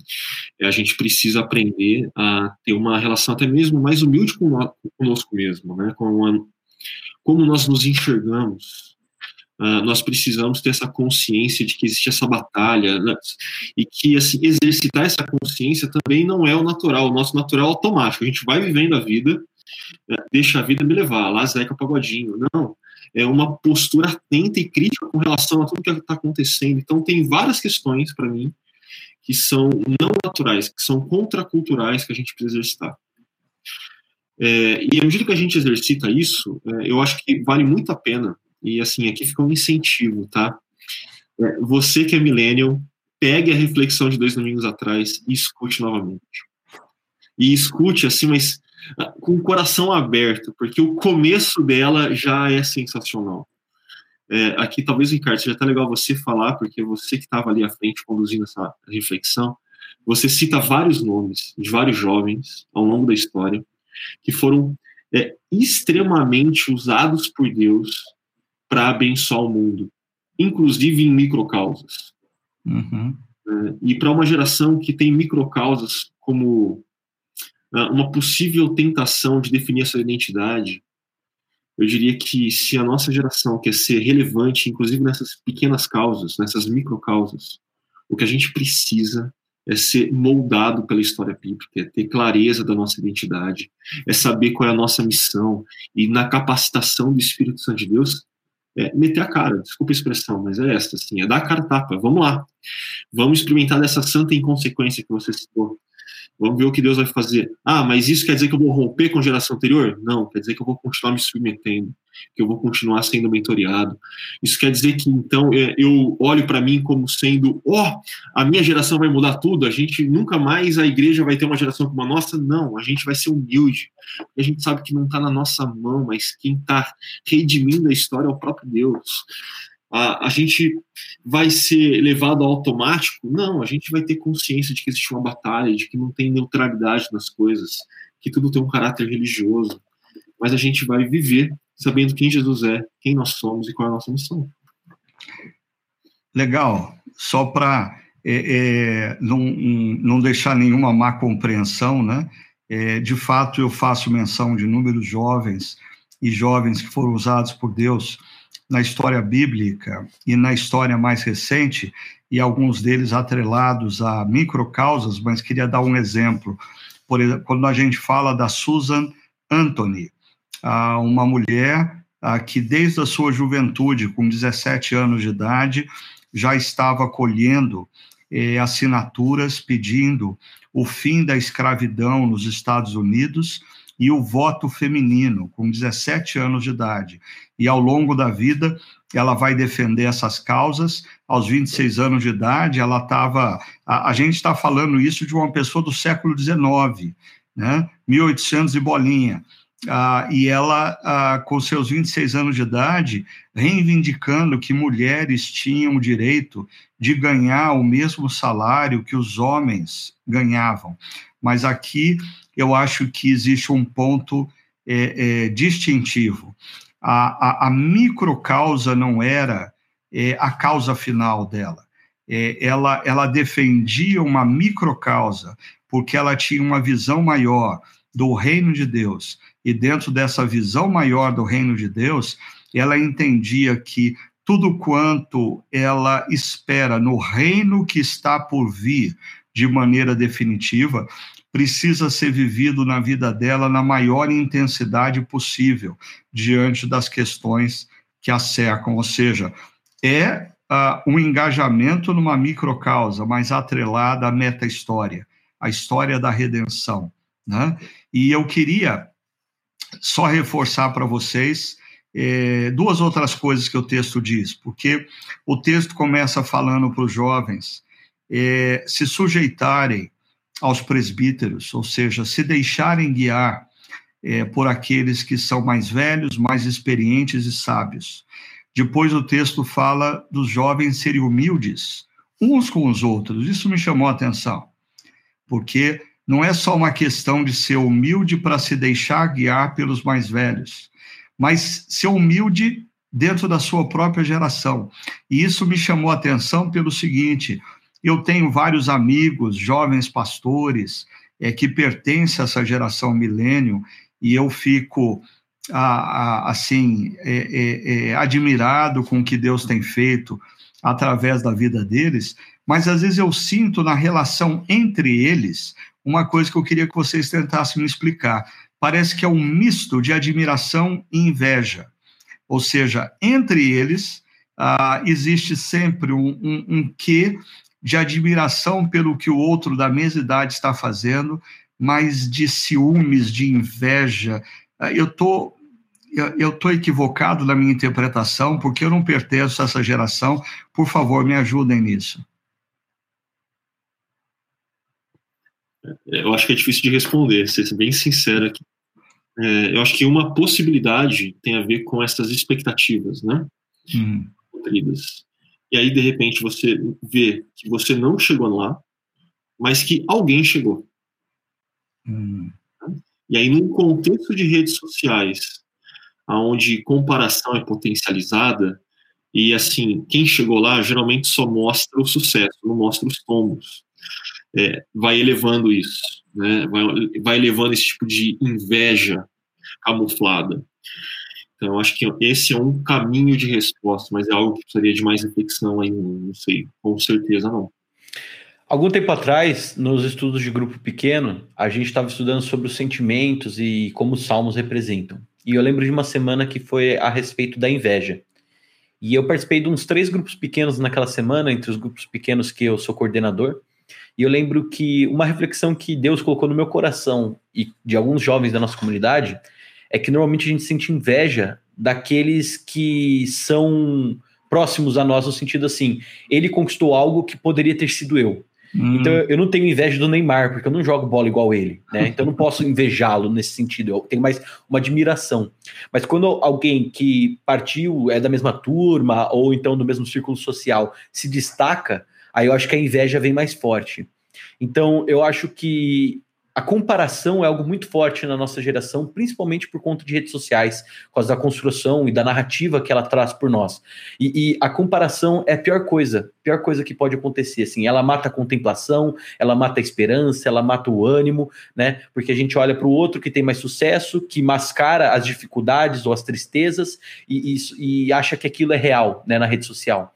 [0.61, 4.57] É, a gente precisa aprender a ter uma relação até mesmo mais humilde com
[4.97, 5.93] conosco mesmo, né?
[5.97, 6.45] com uma,
[7.23, 8.91] como nós nos enxergamos.
[9.59, 13.13] Uh, nós precisamos ter essa consciência de que existe essa batalha né?
[13.77, 17.69] e que assim, exercitar essa consciência também não é o natural, o nosso natural é
[17.69, 18.23] automático.
[18.23, 19.39] A gente vai vivendo a vida,
[20.09, 20.17] né?
[20.31, 22.39] deixa a vida me levar, lá Zeca Pagodinho.
[22.51, 22.75] Não,
[23.13, 26.79] é uma postura atenta e crítica com relação a tudo que está acontecendo.
[26.79, 28.53] Então, tem várias questões para mim
[29.23, 32.95] que são não naturais, que são contraculturais que a gente precisa exercitar.
[34.39, 37.91] É, e à medida que a gente exercita isso, é, eu acho que vale muito
[37.91, 38.35] a pena.
[38.63, 40.57] E assim, aqui fica um incentivo, tá?
[41.39, 42.81] É, você que é millennial,
[43.19, 46.21] pegue a reflexão de dois domingos atrás e escute novamente.
[47.37, 48.59] E escute assim, mas
[49.19, 53.47] com o coração aberto, porque o começo dela já é sensacional.
[54.29, 57.69] É, aqui, talvez, Ricardo, seja até legal você falar, porque você que estava ali à
[57.69, 59.57] frente conduzindo essa reflexão,
[60.05, 63.63] você cita vários nomes de vários jovens ao longo da história
[64.23, 64.75] que foram
[65.13, 68.03] é, extremamente usados por Deus
[68.69, 69.91] para abençoar o mundo,
[70.39, 72.13] inclusive em microcausas.
[72.65, 73.15] Uhum.
[73.47, 76.83] É, e para uma geração que tem microcausas como
[77.71, 80.83] uma possível tentação de definir a sua identidade,
[81.77, 86.67] eu diria que se a nossa geração quer ser relevante, inclusive nessas pequenas causas, nessas
[86.67, 87.59] microcausas,
[88.09, 89.33] o que a gente precisa
[89.67, 93.71] é ser moldado pela história bíblica, é ter clareza da nossa identidade,
[94.07, 95.63] é saber qual é a nossa missão
[95.95, 98.25] e na capacitação do Espírito Santo de Deus,
[98.77, 101.63] é meter a cara, desculpa a expressão, mas é essa, assim, é dar a cara
[101.63, 102.45] tapa, vamos lá,
[103.11, 105.77] vamos experimentar dessa santa inconsequência que você citou,
[106.41, 107.51] Vamos ver o que Deus vai fazer.
[107.63, 109.99] Ah, mas isso quer dizer que eu vou romper com a geração anterior?
[110.01, 111.93] Não, quer dizer que eu vou continuar me submetendo,
[112.35, 113.95] que eu vou continuar sendo mentoreado.
[114.41, 118.01] Isso quer dizer que então é, eu olho para mim como sendo, ó, oh,
[118.33, 121.55] a minha geração vai mudar tudo, a gente nunca mais a igreja vai ter uma
[121.55, 122.35] geração como a nossa.
[122.39, 123.91] Não, a gente vai ser humilde.
[124.35, 126.91] A gente sabe que não está na nossa mão, mas quem está
[127.27, 129.25] redimindo a história é o próprio Deus
[129.91, 130.73] a, a gente
[131.23, 133.29] vai ser levado ao automático?
[133.29, 136.31] Não, a gente vai ter consciência de que existe uma batalha, de que não tem
[136.31, 137.77] neutralidade nas coisas,
[138.21, 139.81] que tudo tem um caráter religioso.
[140.39, 143.91] Mas a gente vai viver sabendo quem Jesus é, quem nós somos e qual é
[143.91, 144.47] a nossa missão.
[146.33, 146.95] Legal.
[147.17, 152.29] Só para é, é, não, não deixar nenhuma má compreensão, né?
[152.69, 155.75] É, de fato, eu faço menção de números jovens
[156.21, 158.17] e jovens que foram usados por Deus
[158.71, 161.93] na história bíblica e na história mais recente,
[162.31, 166.57] e alguns deles atrelados a microcausas, mas queria dar um exemplo.
[167.05, 169.11] Por exemplo, quando a gente fala da Susan
[169.51, 170.09] Anthony,
[170.63, 172.01] uma mulher
[172.47, 175.85] que desde a sua juventude, com 17 anos de idade,
[176.33, 177.89] já estava colhendo
[178.31, 180.39] eh, assinaturas pedindo
[180.71, 183.61] o fim da escravidão nos Estados Unidos
[184.01, 187.21] e o voto feminino, com 17 anos de idade.
[187.59, 188.75] E ao longo da vida,
[189.13, 191.03] ela vai defender essas causas.
[191.27, 193.59] Aos 26 anos de idade, ela estava.
[193.85, 197.13] A, a, gente está falando isso de uma pessoa do século XIX,
[197.55, 197.87] né?
[198.07, 199.45] 1800 e bolinha.
[199.87, 203.23] Ah, e ela, ah, com seus 26 anos de idade,
[203.53, 206.67] reivindicando que mulheres tinham o direito
[206.99, 210.97] de ganhar o mesmo salário que os homens ganhavam.
[211.39, 212.17] Mas aqui
[212.55, 214.47] eu acho que existe um ponto
[214.85, 216.55] é, é, distintivo.
[217.01, 219.73] A, a, a microcausa não era
[220.11, 221.85] é, a causa final dela.
[222.27, 225.57] É, ela, ela defendia uma microcausa,
[225.89, 227.79] porque ela tinha uma visão maior
[228.13, 229.39] do reino de Deus.
[229.63, 232.37] E dentro dessa visão maior do reino de Deus,
[232.73, 239.15] ela entendia que tudo quanto ela espera no reino que está por vir
[239.53, 241.07] de maneira definitiva,
[241.51, 245.97] precisa ser vivido na vida dela na maior intensidade possível,
[246.31, 247.87] diante das questões
[248.21, 248.95] que a cercam.
[248.95, 249.53] Ou seja,
[250.03, 255.27] é uh, um engajamento numa microcausa, mas atrelada à meta-história,
[255.59, 257.11] a história da redenção,
[257.45, 257.77] Né?
[258.13, 259.07] E eu queria
[259.99, 261.77] só reforçar para vocês
[262.13, 265.07] é, duas outras coisas que o texto diz, porque
[265.45, 267.83] o texto começa falando para os jovens
[268.29, 270.11] é, se sujeitarem
[270.61, 273.67] aos presbíteros, ou seja, se deixarem guiar
[274.23, 278.23] é, por aqueles que são mais velhos, mais experientes e sábios.
[278.75, 282.05] Depois o texto fala dos jovens serem humildes
[282.41, 283.47] uns com os outros.
[283.47, 284.67] Isso me chamou a atenção,
[285.47, 290.29] porque não é só uma questão de ser humilde para se deixar guiar pelos mais
[290.29, 290.89] velhos,
[291.37, 294.89] mas ser humilde dentro da sua própria geração.
[295.29, 297.61] E isso me chamou a atenção pelo seguinte:
[298.03, 301.05] eu tenho vários amigos, jovens pastores,
[301.39, 303.81] é, que pertencem a essa geração milênio,
[304.21, 305.21] e eu fico
[305.69, 310.39] assim é, é, é, admirado com o que Deus tem feito
[310.81, 312.35] através da vida deles,
[312.65, 316.95] mas às vezes eu sinto na relação entre eles uma coisa que eu queria que
[316.95, 318.43] vocês tentassem me explicar.
[318.79, 321.87] Parece que é um misto de admiração e inveja.
[322.47, 324.23] Ou seja, entre eles
[324.57, 326.93] ah, existe sempre um, um, um
[327.81, 331.41] de admiração pelo que o outro da mesma idade está fazendo,
[331.79, 334.43] mas de ciúmes, de inveja.
[334.77, 335.57] Ah, eu estou
[336.37, 340.43] eu estou equivocado na minha interpretação, porque eu não pertenço a essa geração.
[340.73, 342.21] Por favor, me ajudem nisso.
[346.05, 348.63] Eu acho que é difícil de responder, ser bem sincero aqui.
[349.39, 353.45] É, eu acho que uma possibilidade tem a ver com essas expectativas, né?
[353.95, 354.27] Hum.
[355.71, 358.79] E aí, de repente, você vê que você não chegou lá,
[359.59, 360.85] mas que alguém chegou.
[362.05, 362.51] Hum.
[363.29, 365.61] E aí, num contexto de redes sociais,
[366.27, 368.81] onde comparação é potencializada,
[369.33, 373.85] e assim, quem chegou lá geralmente só mostra o sucesso, não mostra os tombos
[374.57, 376.01] é, vai elevando isso,
[376.33, 376.67] né?
[376.67, 376.83] vai,
[377.23, 379.23] vai elevando esse tipo de inveja
[379.81, 380.63] camuflada.
[381.61, 385.03] Então, acho que esse é um caminho de resposta, mas é algo que precisaria de
[385.03, 387.71] mais reflexão aí, não sei, com certeza não.
[388.67, 393.59] Algum tempo atrás, nos estudos de grupo pequeno, a gente estava estudando sobre os sentimentos
[393.59, 395.19] e como os salmos representam.
[395.45, 398.21] E eu lembro de uma semana que foi a respeito da inveja.
[398.99, 402.65] E eu participei de uns três grupos pequenos naquela semana, entre os grupos pequenos que
[402.65, 403.61] eu sou coordenador.
[404.17, 408.21] E eu lembro que uma reflexão que Deus colocou no meu coração e de alguns
[408.21, 409.39] jovens da nossa comunidade
[409.91, 414.17] é que normalmente a gente sente inveja daqueles que são
[414.49, 418.45] próximos a nós no sentido assim, ele conquistou algo que poderia ter sido eu.
[418.75, 418.97] Hum.
[418.99, 422.07] Então eu não tenho inveja do Neymar, porque eu não jogo bola igual ele, né?
[422.09, 423.91] Então eu não posso invejá-lo nesse sentido.
[423.91, 425.51] Eu tenho mais uma admiração.
[425.91, 430.93] Mas quando alguém que partiu é da mesma turma ou então do mesmo círculo social
[431.11, 434.07] se destaca, aí eu acho que a inveja vem mais forte.
[434.59, 436.21] Então, eu acho que
[436.53, 440.81] a comparação é algo muito forte na nossa geração, principalmente por conta de redes sociais,
[441.07, 443.81] por causa da construção e da narrativa que ela traz por nós.
[444.19, 447.63] E, e, a comparação é a pior coisa, pior coisa que pode acontecer.
[447.63, 452.01] Assim, ela mata a contemplação, ela mata a esperança, ela mata o ânimo, né?
[452.13, 456.05] Porque a gente olha para o outro que tem mais sucesso, que mascara as dificuldades
[456.05, 456.99] ou as tristezas
[457.29, 459.39] e, e, e acha que aquilo é real, né?
[459.39, 460.13] Na rede social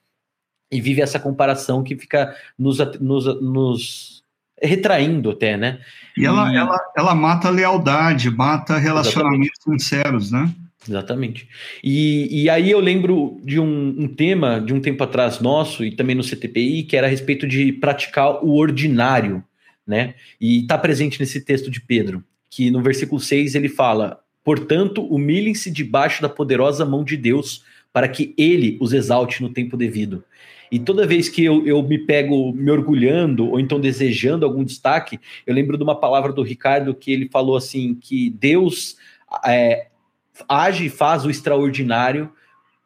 [0.71, 4.14] e vive essa comparação que fica nos, nos, nos
[4.61, 5.79] retraindo até, né?
[6.17, 6.55] E ela, e...
[6.55, 9.83] ela, ela mata a lealdade, mata relacionamentos Exatamente.
[9.83, 10.53] sinceros, né?
[10.87, 11.47] Exatamente.
[11.83, 15.91] E, e aí eu lembro de um, um, tema de um tempo atrás nosso, e
[15.91, 19.43] também no CTPI, que era a respeito de praticar o ordinário,
[19.85, 20.13] né?
[20.39, 25.71] E está presente nesse texto de Pedro, que no versículo 6 ele fala: Portanto, humilhem-se
[25.71, 30.23] debaixo da poderosa mão de Deus, para que ele os exalte no tempo devido.
[30.71, 35.19] E toda vez que eu, eu me pego me orgulhando ou então desejando algum destaque,
[35.45, 38.97] eu lembro de uma palavra do Ricardo que ele falou assim: que Deus
[39.45, 39.87] é,
[40.47, 42.31] age e faz o extraordinário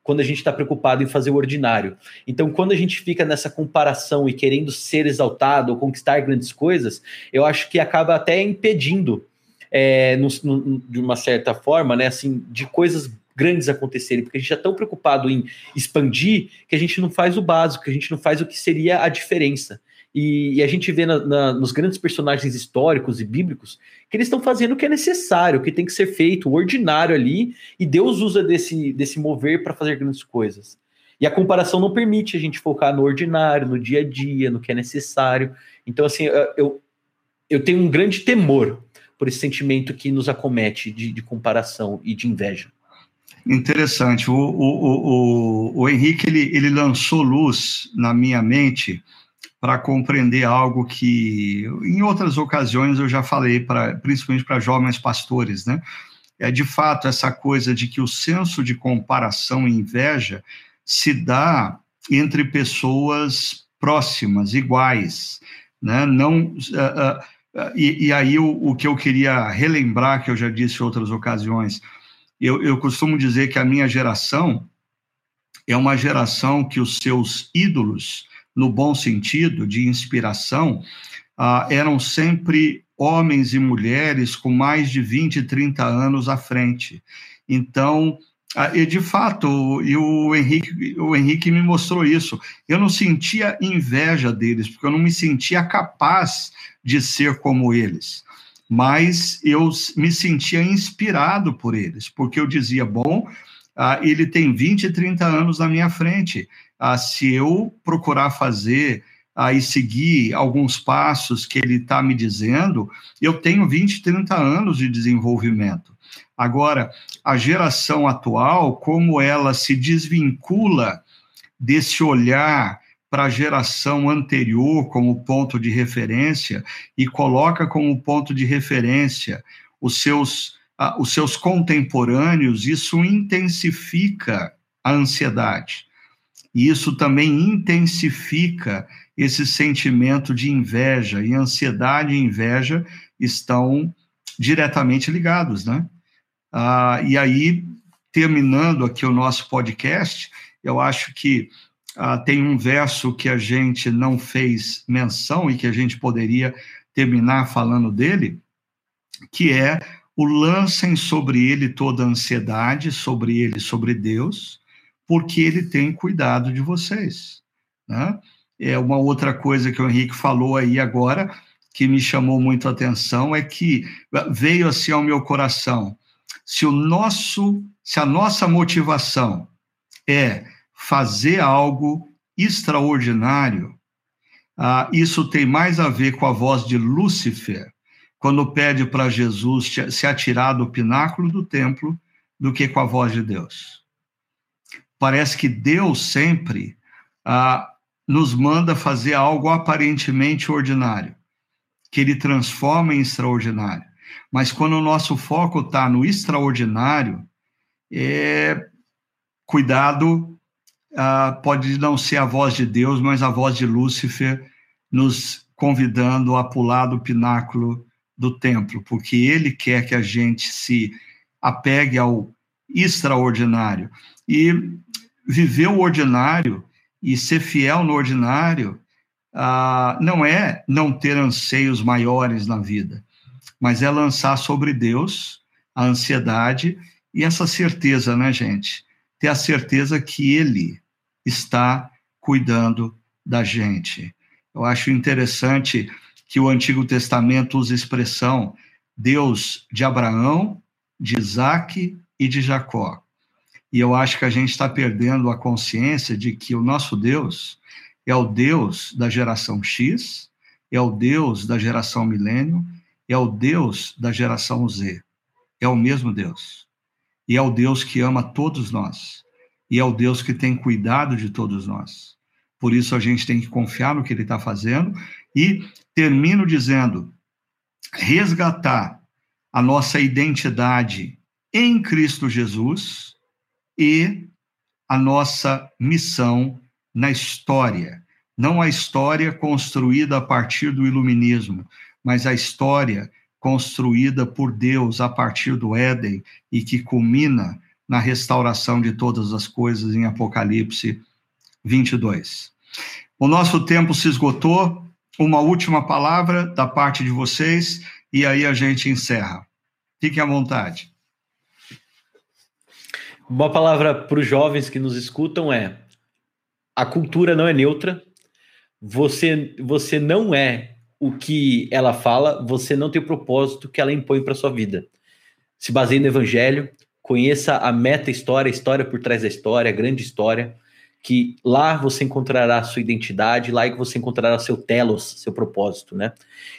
[0.04, 1.96] quando a gente está preocupado em fazer o ordinário.
[2.26, 7.00] Então, quando a gente fica nessa comparação e querendo ser exaltado ou conquistar grandes coisas,
[7.32, 9.24] eu acho que acaba até impedindo,
[9.72, 14.42] é, no, no, de uma certa forma, né, assim, de coisas grandes acontecerem, porque a
[14.42, 17.94] gente é tão preocupado em expandir que a gente não faz o básico, que a
[17.94, 19.80] gente não faz o que seria a diferença.
[20.14, 23.80] E, e a gente vê na, na, nos grandes personagens históricos e bíblicos
[24.10, 26.54] que eles estão fazendo o que é necessário, o que tem que ser feito, o
[26.54, 30.78] ordinário ali, e Deus usa desse, desse mover para fazer grandes coisas.
[31.22, 34.60] E a comparação não permite a gente focar no ordinário, no dia a dia, no
[34.60, 35.54] que é necessário.
[35.86, 36.26] Então, assim,
[36.58, 36.82] eu,
[37.50, 38.82] eu tenho um grande temor
[39.18, 42.72] por esse sentimento que nos acomete de, de comparação e de inveja.
[43.50, 44.30] Interessante.
[44.30, 49.04] O, o, o, o Henrique ele, ele lançou luz na minha mente
[49.60, 55.66] para compreender algo que, em outras ocasiões, eu já falei, pra, principalmente para jovens pastores,
[55.66, 55.82] né?
[56.38, 60.44] É de fato essa coisa de que o senso de comparação e inveja
[60.86, 61.80] se dá
[62.10, 65.40] entre pessoas próximas, iguais,
[65.82, 66.06] né?
[66.06, 70.38] Não, uh, uh, uh, e, e, aí o, o, que eu queria relembrar, que eu
[70.38, 71.82] já disse em outras ocasiões,
[72.40, 74.68] eu, eu costumo dizer que a minha geração
[75.68, 80.84] é uma geração que os seus ídolos no bom sentido, de inspiração,
[81.38, 87.02] ah, eram sempre homens e mulheres com mais de 20, 30 anos à frente.
[87.48, 88.18] Então,
[88.56, 92.40] ah, e de fato, e o Henrique, o Henrique me mostrou isso.
[92.68, 96.52] Eu não sentia inveja deles, porque eu não me sentia capaz
[96.84, 98.26] de ser como eles.
[98.70, 103.28] Mas eu me sentia inspirado por eles, porque eu dizia: bom,
[103.76, 106.48] ah, ele tem 20, 30 anos na minha frente
[106.80, 109.04] ah, se eu procurar fazer
[109.36, 112.90] ah, e seguir alguns passos que ele está me dizendo,
[113.22, 115.98] eu tenho 20, 30 anos de desenvolvimento.
[116.38, 116.90] Agora,
[117.24, 121.04] a geração atual, como ela se desvincula
[121.60, 122.80] desse olhar
[123.10, 126.64] para a geração anterior como ponto de referência
[126.98, 129.44] e coloca como ponto de referência
[129.82, 134.54] os seus, ah, os seus contemporâneos, isso intensifica
[134.84, 135.86] a ansiedade.
[136.54, 142.86] E isso também intensifica esse sentimento de inveja, e ansiedade e inveja
[143.20, 143.94] estão
[144.38, 145.86] diretamente ligados, né?
[146.52, 147.66] Ah, e aí,
[148.12, 150.32] terminando aqui o nosso podcast,
[150.64, 151.50] eu acho que
[152.02, 156.56] ah, tem um verso que a gente não fez menção e que a gente poderia
[156.94, 158.40] terminar falando dele,
[159.30, 159.82] que é
[160.16, 164.62] o lancem sobre ele toda a ansiedade, sobre ele, sobre Deus,
[165.06, 167.42] porque ele tem cuidado de vocês.
[167.86, 168.18] Né?
[168.58, 171.30] É uma outra coisa que o Henrique falou aí agora,
[171.74, 173.84] que me chamou muito a atenção, é que
[174.32, 175.98] veio assim ao meu coração,
[176.46, 179.50] se o nosso, se a nossa motivação
[180.08, 180.46] é
[180.80, 182.08] fazer algo
[182.38, 183.78] extraordinário,
[184.58, 187.72] ah, isso tem mais a ver com a voz de Lúcifer,
[188.18, 192.00] quando pede para Jesus se atirar do pináculo do templo,
[192.40, 193.80] do que com a voz de Deus
[195.00, 196.78] parece que Deus sempre
[197.26, 197.68] ah,
[198.06, 201.16] nos manda fazer algo aparentemente ordinário,
[201.90, 203.88] que ele transforma em extraordinário.
[204.32, 207.26] Mas quando o nosso foco está no extraordinário,
[207.92, 208.70] é,
[209.46, 210.39] cuidado,
[210.96, 214.50] ah, pode não ser a voz de Deus, mas a voz de Lúcifer
[214.92, 217.86] nos convidando a pular do pináculo
[218.18, 220.92] do templo, porque ele quer que a gente se
[221.42, 222.34] apegue ao
[222.68, 223.90] extraordinário.
[224.28, 224.54] E
[225.28, 226.64] viver o ordinário
[227.02, 228.80] e ser fiel no ordinário
[229.34, 233.04] ah, não é não ter anseios maiores na vida,
[233.60, 235.42] mas é lançar sobre Deus
[235.74, 236.78] a ansiedade
[237.14, 238.84] e essa certeza, né, gente?
[239.20, 240.80] Ter a certeza que Ele
[241.26, 244.14] está cuidando da gente.
[244.54, 245.92] Eu acho interessante
[246.28, 248.56] que o Antigo Testamento usa a expressão
[248.96, 250.62] Deus de Abraão,
[251.00, 253.02] de Isaac e de Jacó.
[253.72, 257.60] E eu acho que a gente está perdendo a consciência de que o nosso Deus
[258.06, 260.30] é o Deus da geração X,
[260.72, 262.66] é o Deus da geração milênio,
[263.08, 265.02] é o Deus da geração Z.
[265.60, 266.68] É o mesmo Deus.
[267.30, 269.24] E é o Deus que ama todos nós.
[269.70, 272.18] E é o Deus que tem cuidado de todos nós.
[272.60, 275.00] Por isso a gente tem que confiar no que ele está fazendo.
[275.36, 275.64] E
[275.94, 277.14] termino dizendo:
[277.94, 279.00] resgatar
[279.54, 281.20] a nossa identidade
[281.54, 283.14] em Cristo Jesus
[283.78, 284.28] e
[284.88, 286.60] a nossa missão
[286.94, 288.04] na história.
[288.36, 291.68] Não a história construída a partir do iluminismo,
[292.04, 298.82] mas a história construída por Deus a partir do Éden e que culmina na restauração
[298.82, 301.02] de todas as coisas em Apocalipse
[301.64, 302.52] 22.
[303.18, 304.86] O nosso tempo se esgotou.
[305.18, 309.46] Uma última palavra da parte de vocês e aí a gente encerra.
[310.00, 310.94] Fiquem à vontade.
[313.30, 315.78] Uma palavra para os jovens que nos escutam é:
[316.76, 318.02] a cultura não é neutra.
[318.82, 323.94] Você, você não é o que ela fala, você não tem o propósito que ela
[323.94, 324.86] impõe para sua vida.
[325.58, 326.70] Se baseie no evangelho,
[327.02, 330.56] conheça a meta história, a história por trás da história, a grande história,
[331.02, 335.32] que lá você encontrará a sua identidade, lá é que você encontrará seu telos, seu
[335.32, 336.12] propósito, né?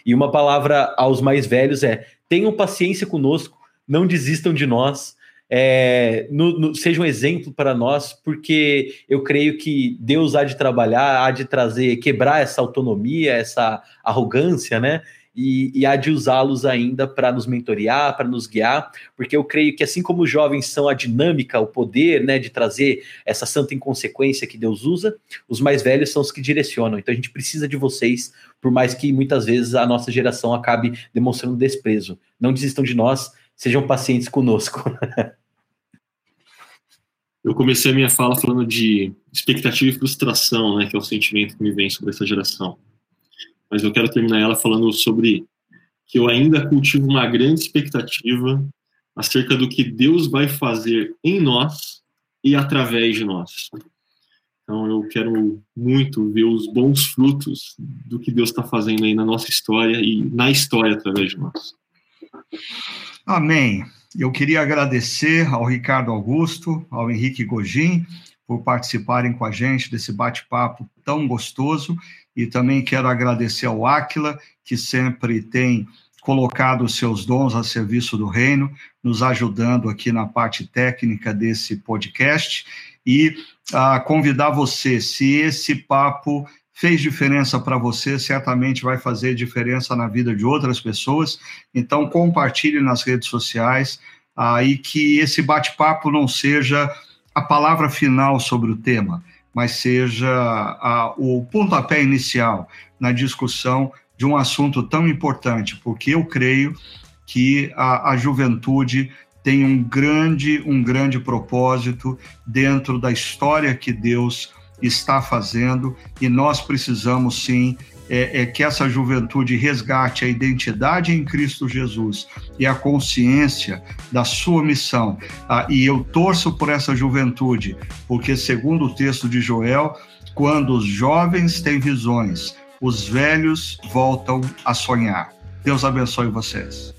[0.05, 5.15] E uma palavra aos mais velhos é: tenham paciência conosco, não desistam de nós,
[5.53, 10.57] é, no, no, seja um exemplo para nós, porque eu creio que Deus há de
[10.57, 15.03] trabalhar, há de trazer, quebrar essa autonomia, essa arrogância, né?
[15.35, 19.75] E, e há de usá-los ainda para nos mentorear, para nos guiar, porque eu creio
[19.75, 23.73] que assim como os jovens são a dinâmica, o poder, né, de trazer essa santa
[23.73, 25.17] inconsequência que Deus usa,
[25.49, 26.99] os mais velhos são os que direcionam.
[26.99, 30.99] Então a gente precisa de vocês, por mais que muitas vezes a nossa geração acabe
[31.15, 32.19] demonstrando desprezo.
[32.39, 34.83] Não desistam de nós, sejam pacientes conosco.
[37.45, 41.57] Eu comecei a minha fala falando de expectativa e frustração, né, que é o sentimento
[41.57, 42.79] que me vem sobre essa geração.
[43.71, 45.47] Mas eu quero terminar ela falando sobre
[46.07, 48.63] que eu ainda cultivo uma grande expectativa
[49.17, 52.03] acerca do que Deus vai fazer em nós
[52.45, 53.71] e através de nós.
[54.63, 59.25] Então eu quero muito ver os bons frutos do que Deus está fazendo aí na
[59.25, 61.75] nossa história e na história através de nós.
[63.27, 63.85] Amém.
[64.19, 68.05] Eu queria agradecer ao Ricardo Augusto, ao Henrique Gogin,
[68.47, 71.97] por participarem com a gente desse bate-papo tão gostoso,
[72.35, 75.87] e também quero agradecer ao Áquila, que sempre tem
[76.21, 81.77] colocado os seus dons a serviço do reino, nos ajudando aqui na parte técnica desse
[81.77, 82.65] podcast,
[83.07, 83.37] e
[83.73, 86.47] uh, convidar você, se esse papo
[86.81, 91.39] fez diferença para você, certamente vai fazer diferença na vida de outras pessoas.
[91.75, 94.01] Então, compartilhe nas redes sociais
[94.35, 96.91] ah, e que esse bate-papo não seja
[97.35, 99.23] a palavra final sobre o tema,
[99.55, 102.67] mas seja ah, o pontapé inicial
[102.99, 106.75] na discussão de um assunto tão importante, porque eu creio
[107.27, 109.13] que a, a juventude
[109.45, 114.51] tem um grande, um grande propósito dentro da história que Deus
[114.83, 117.77] está fazendo e nós precisamos sim
[118.11, 122.27] é, é, que essa juventude resgate a identidade em Cristo Jesus
[122.59, 125.17] e a consciência da sua missão.
[125.49, 127.77] Ah, e eu torço por essa juventude,
[128.09, 129.97] porque, segundo o texto de Joel,
[130.35, 135.33] quando os jovens têm visões, os velhos voltam a sonhar.
[135.63, 136.93] Deus abençoe vocês.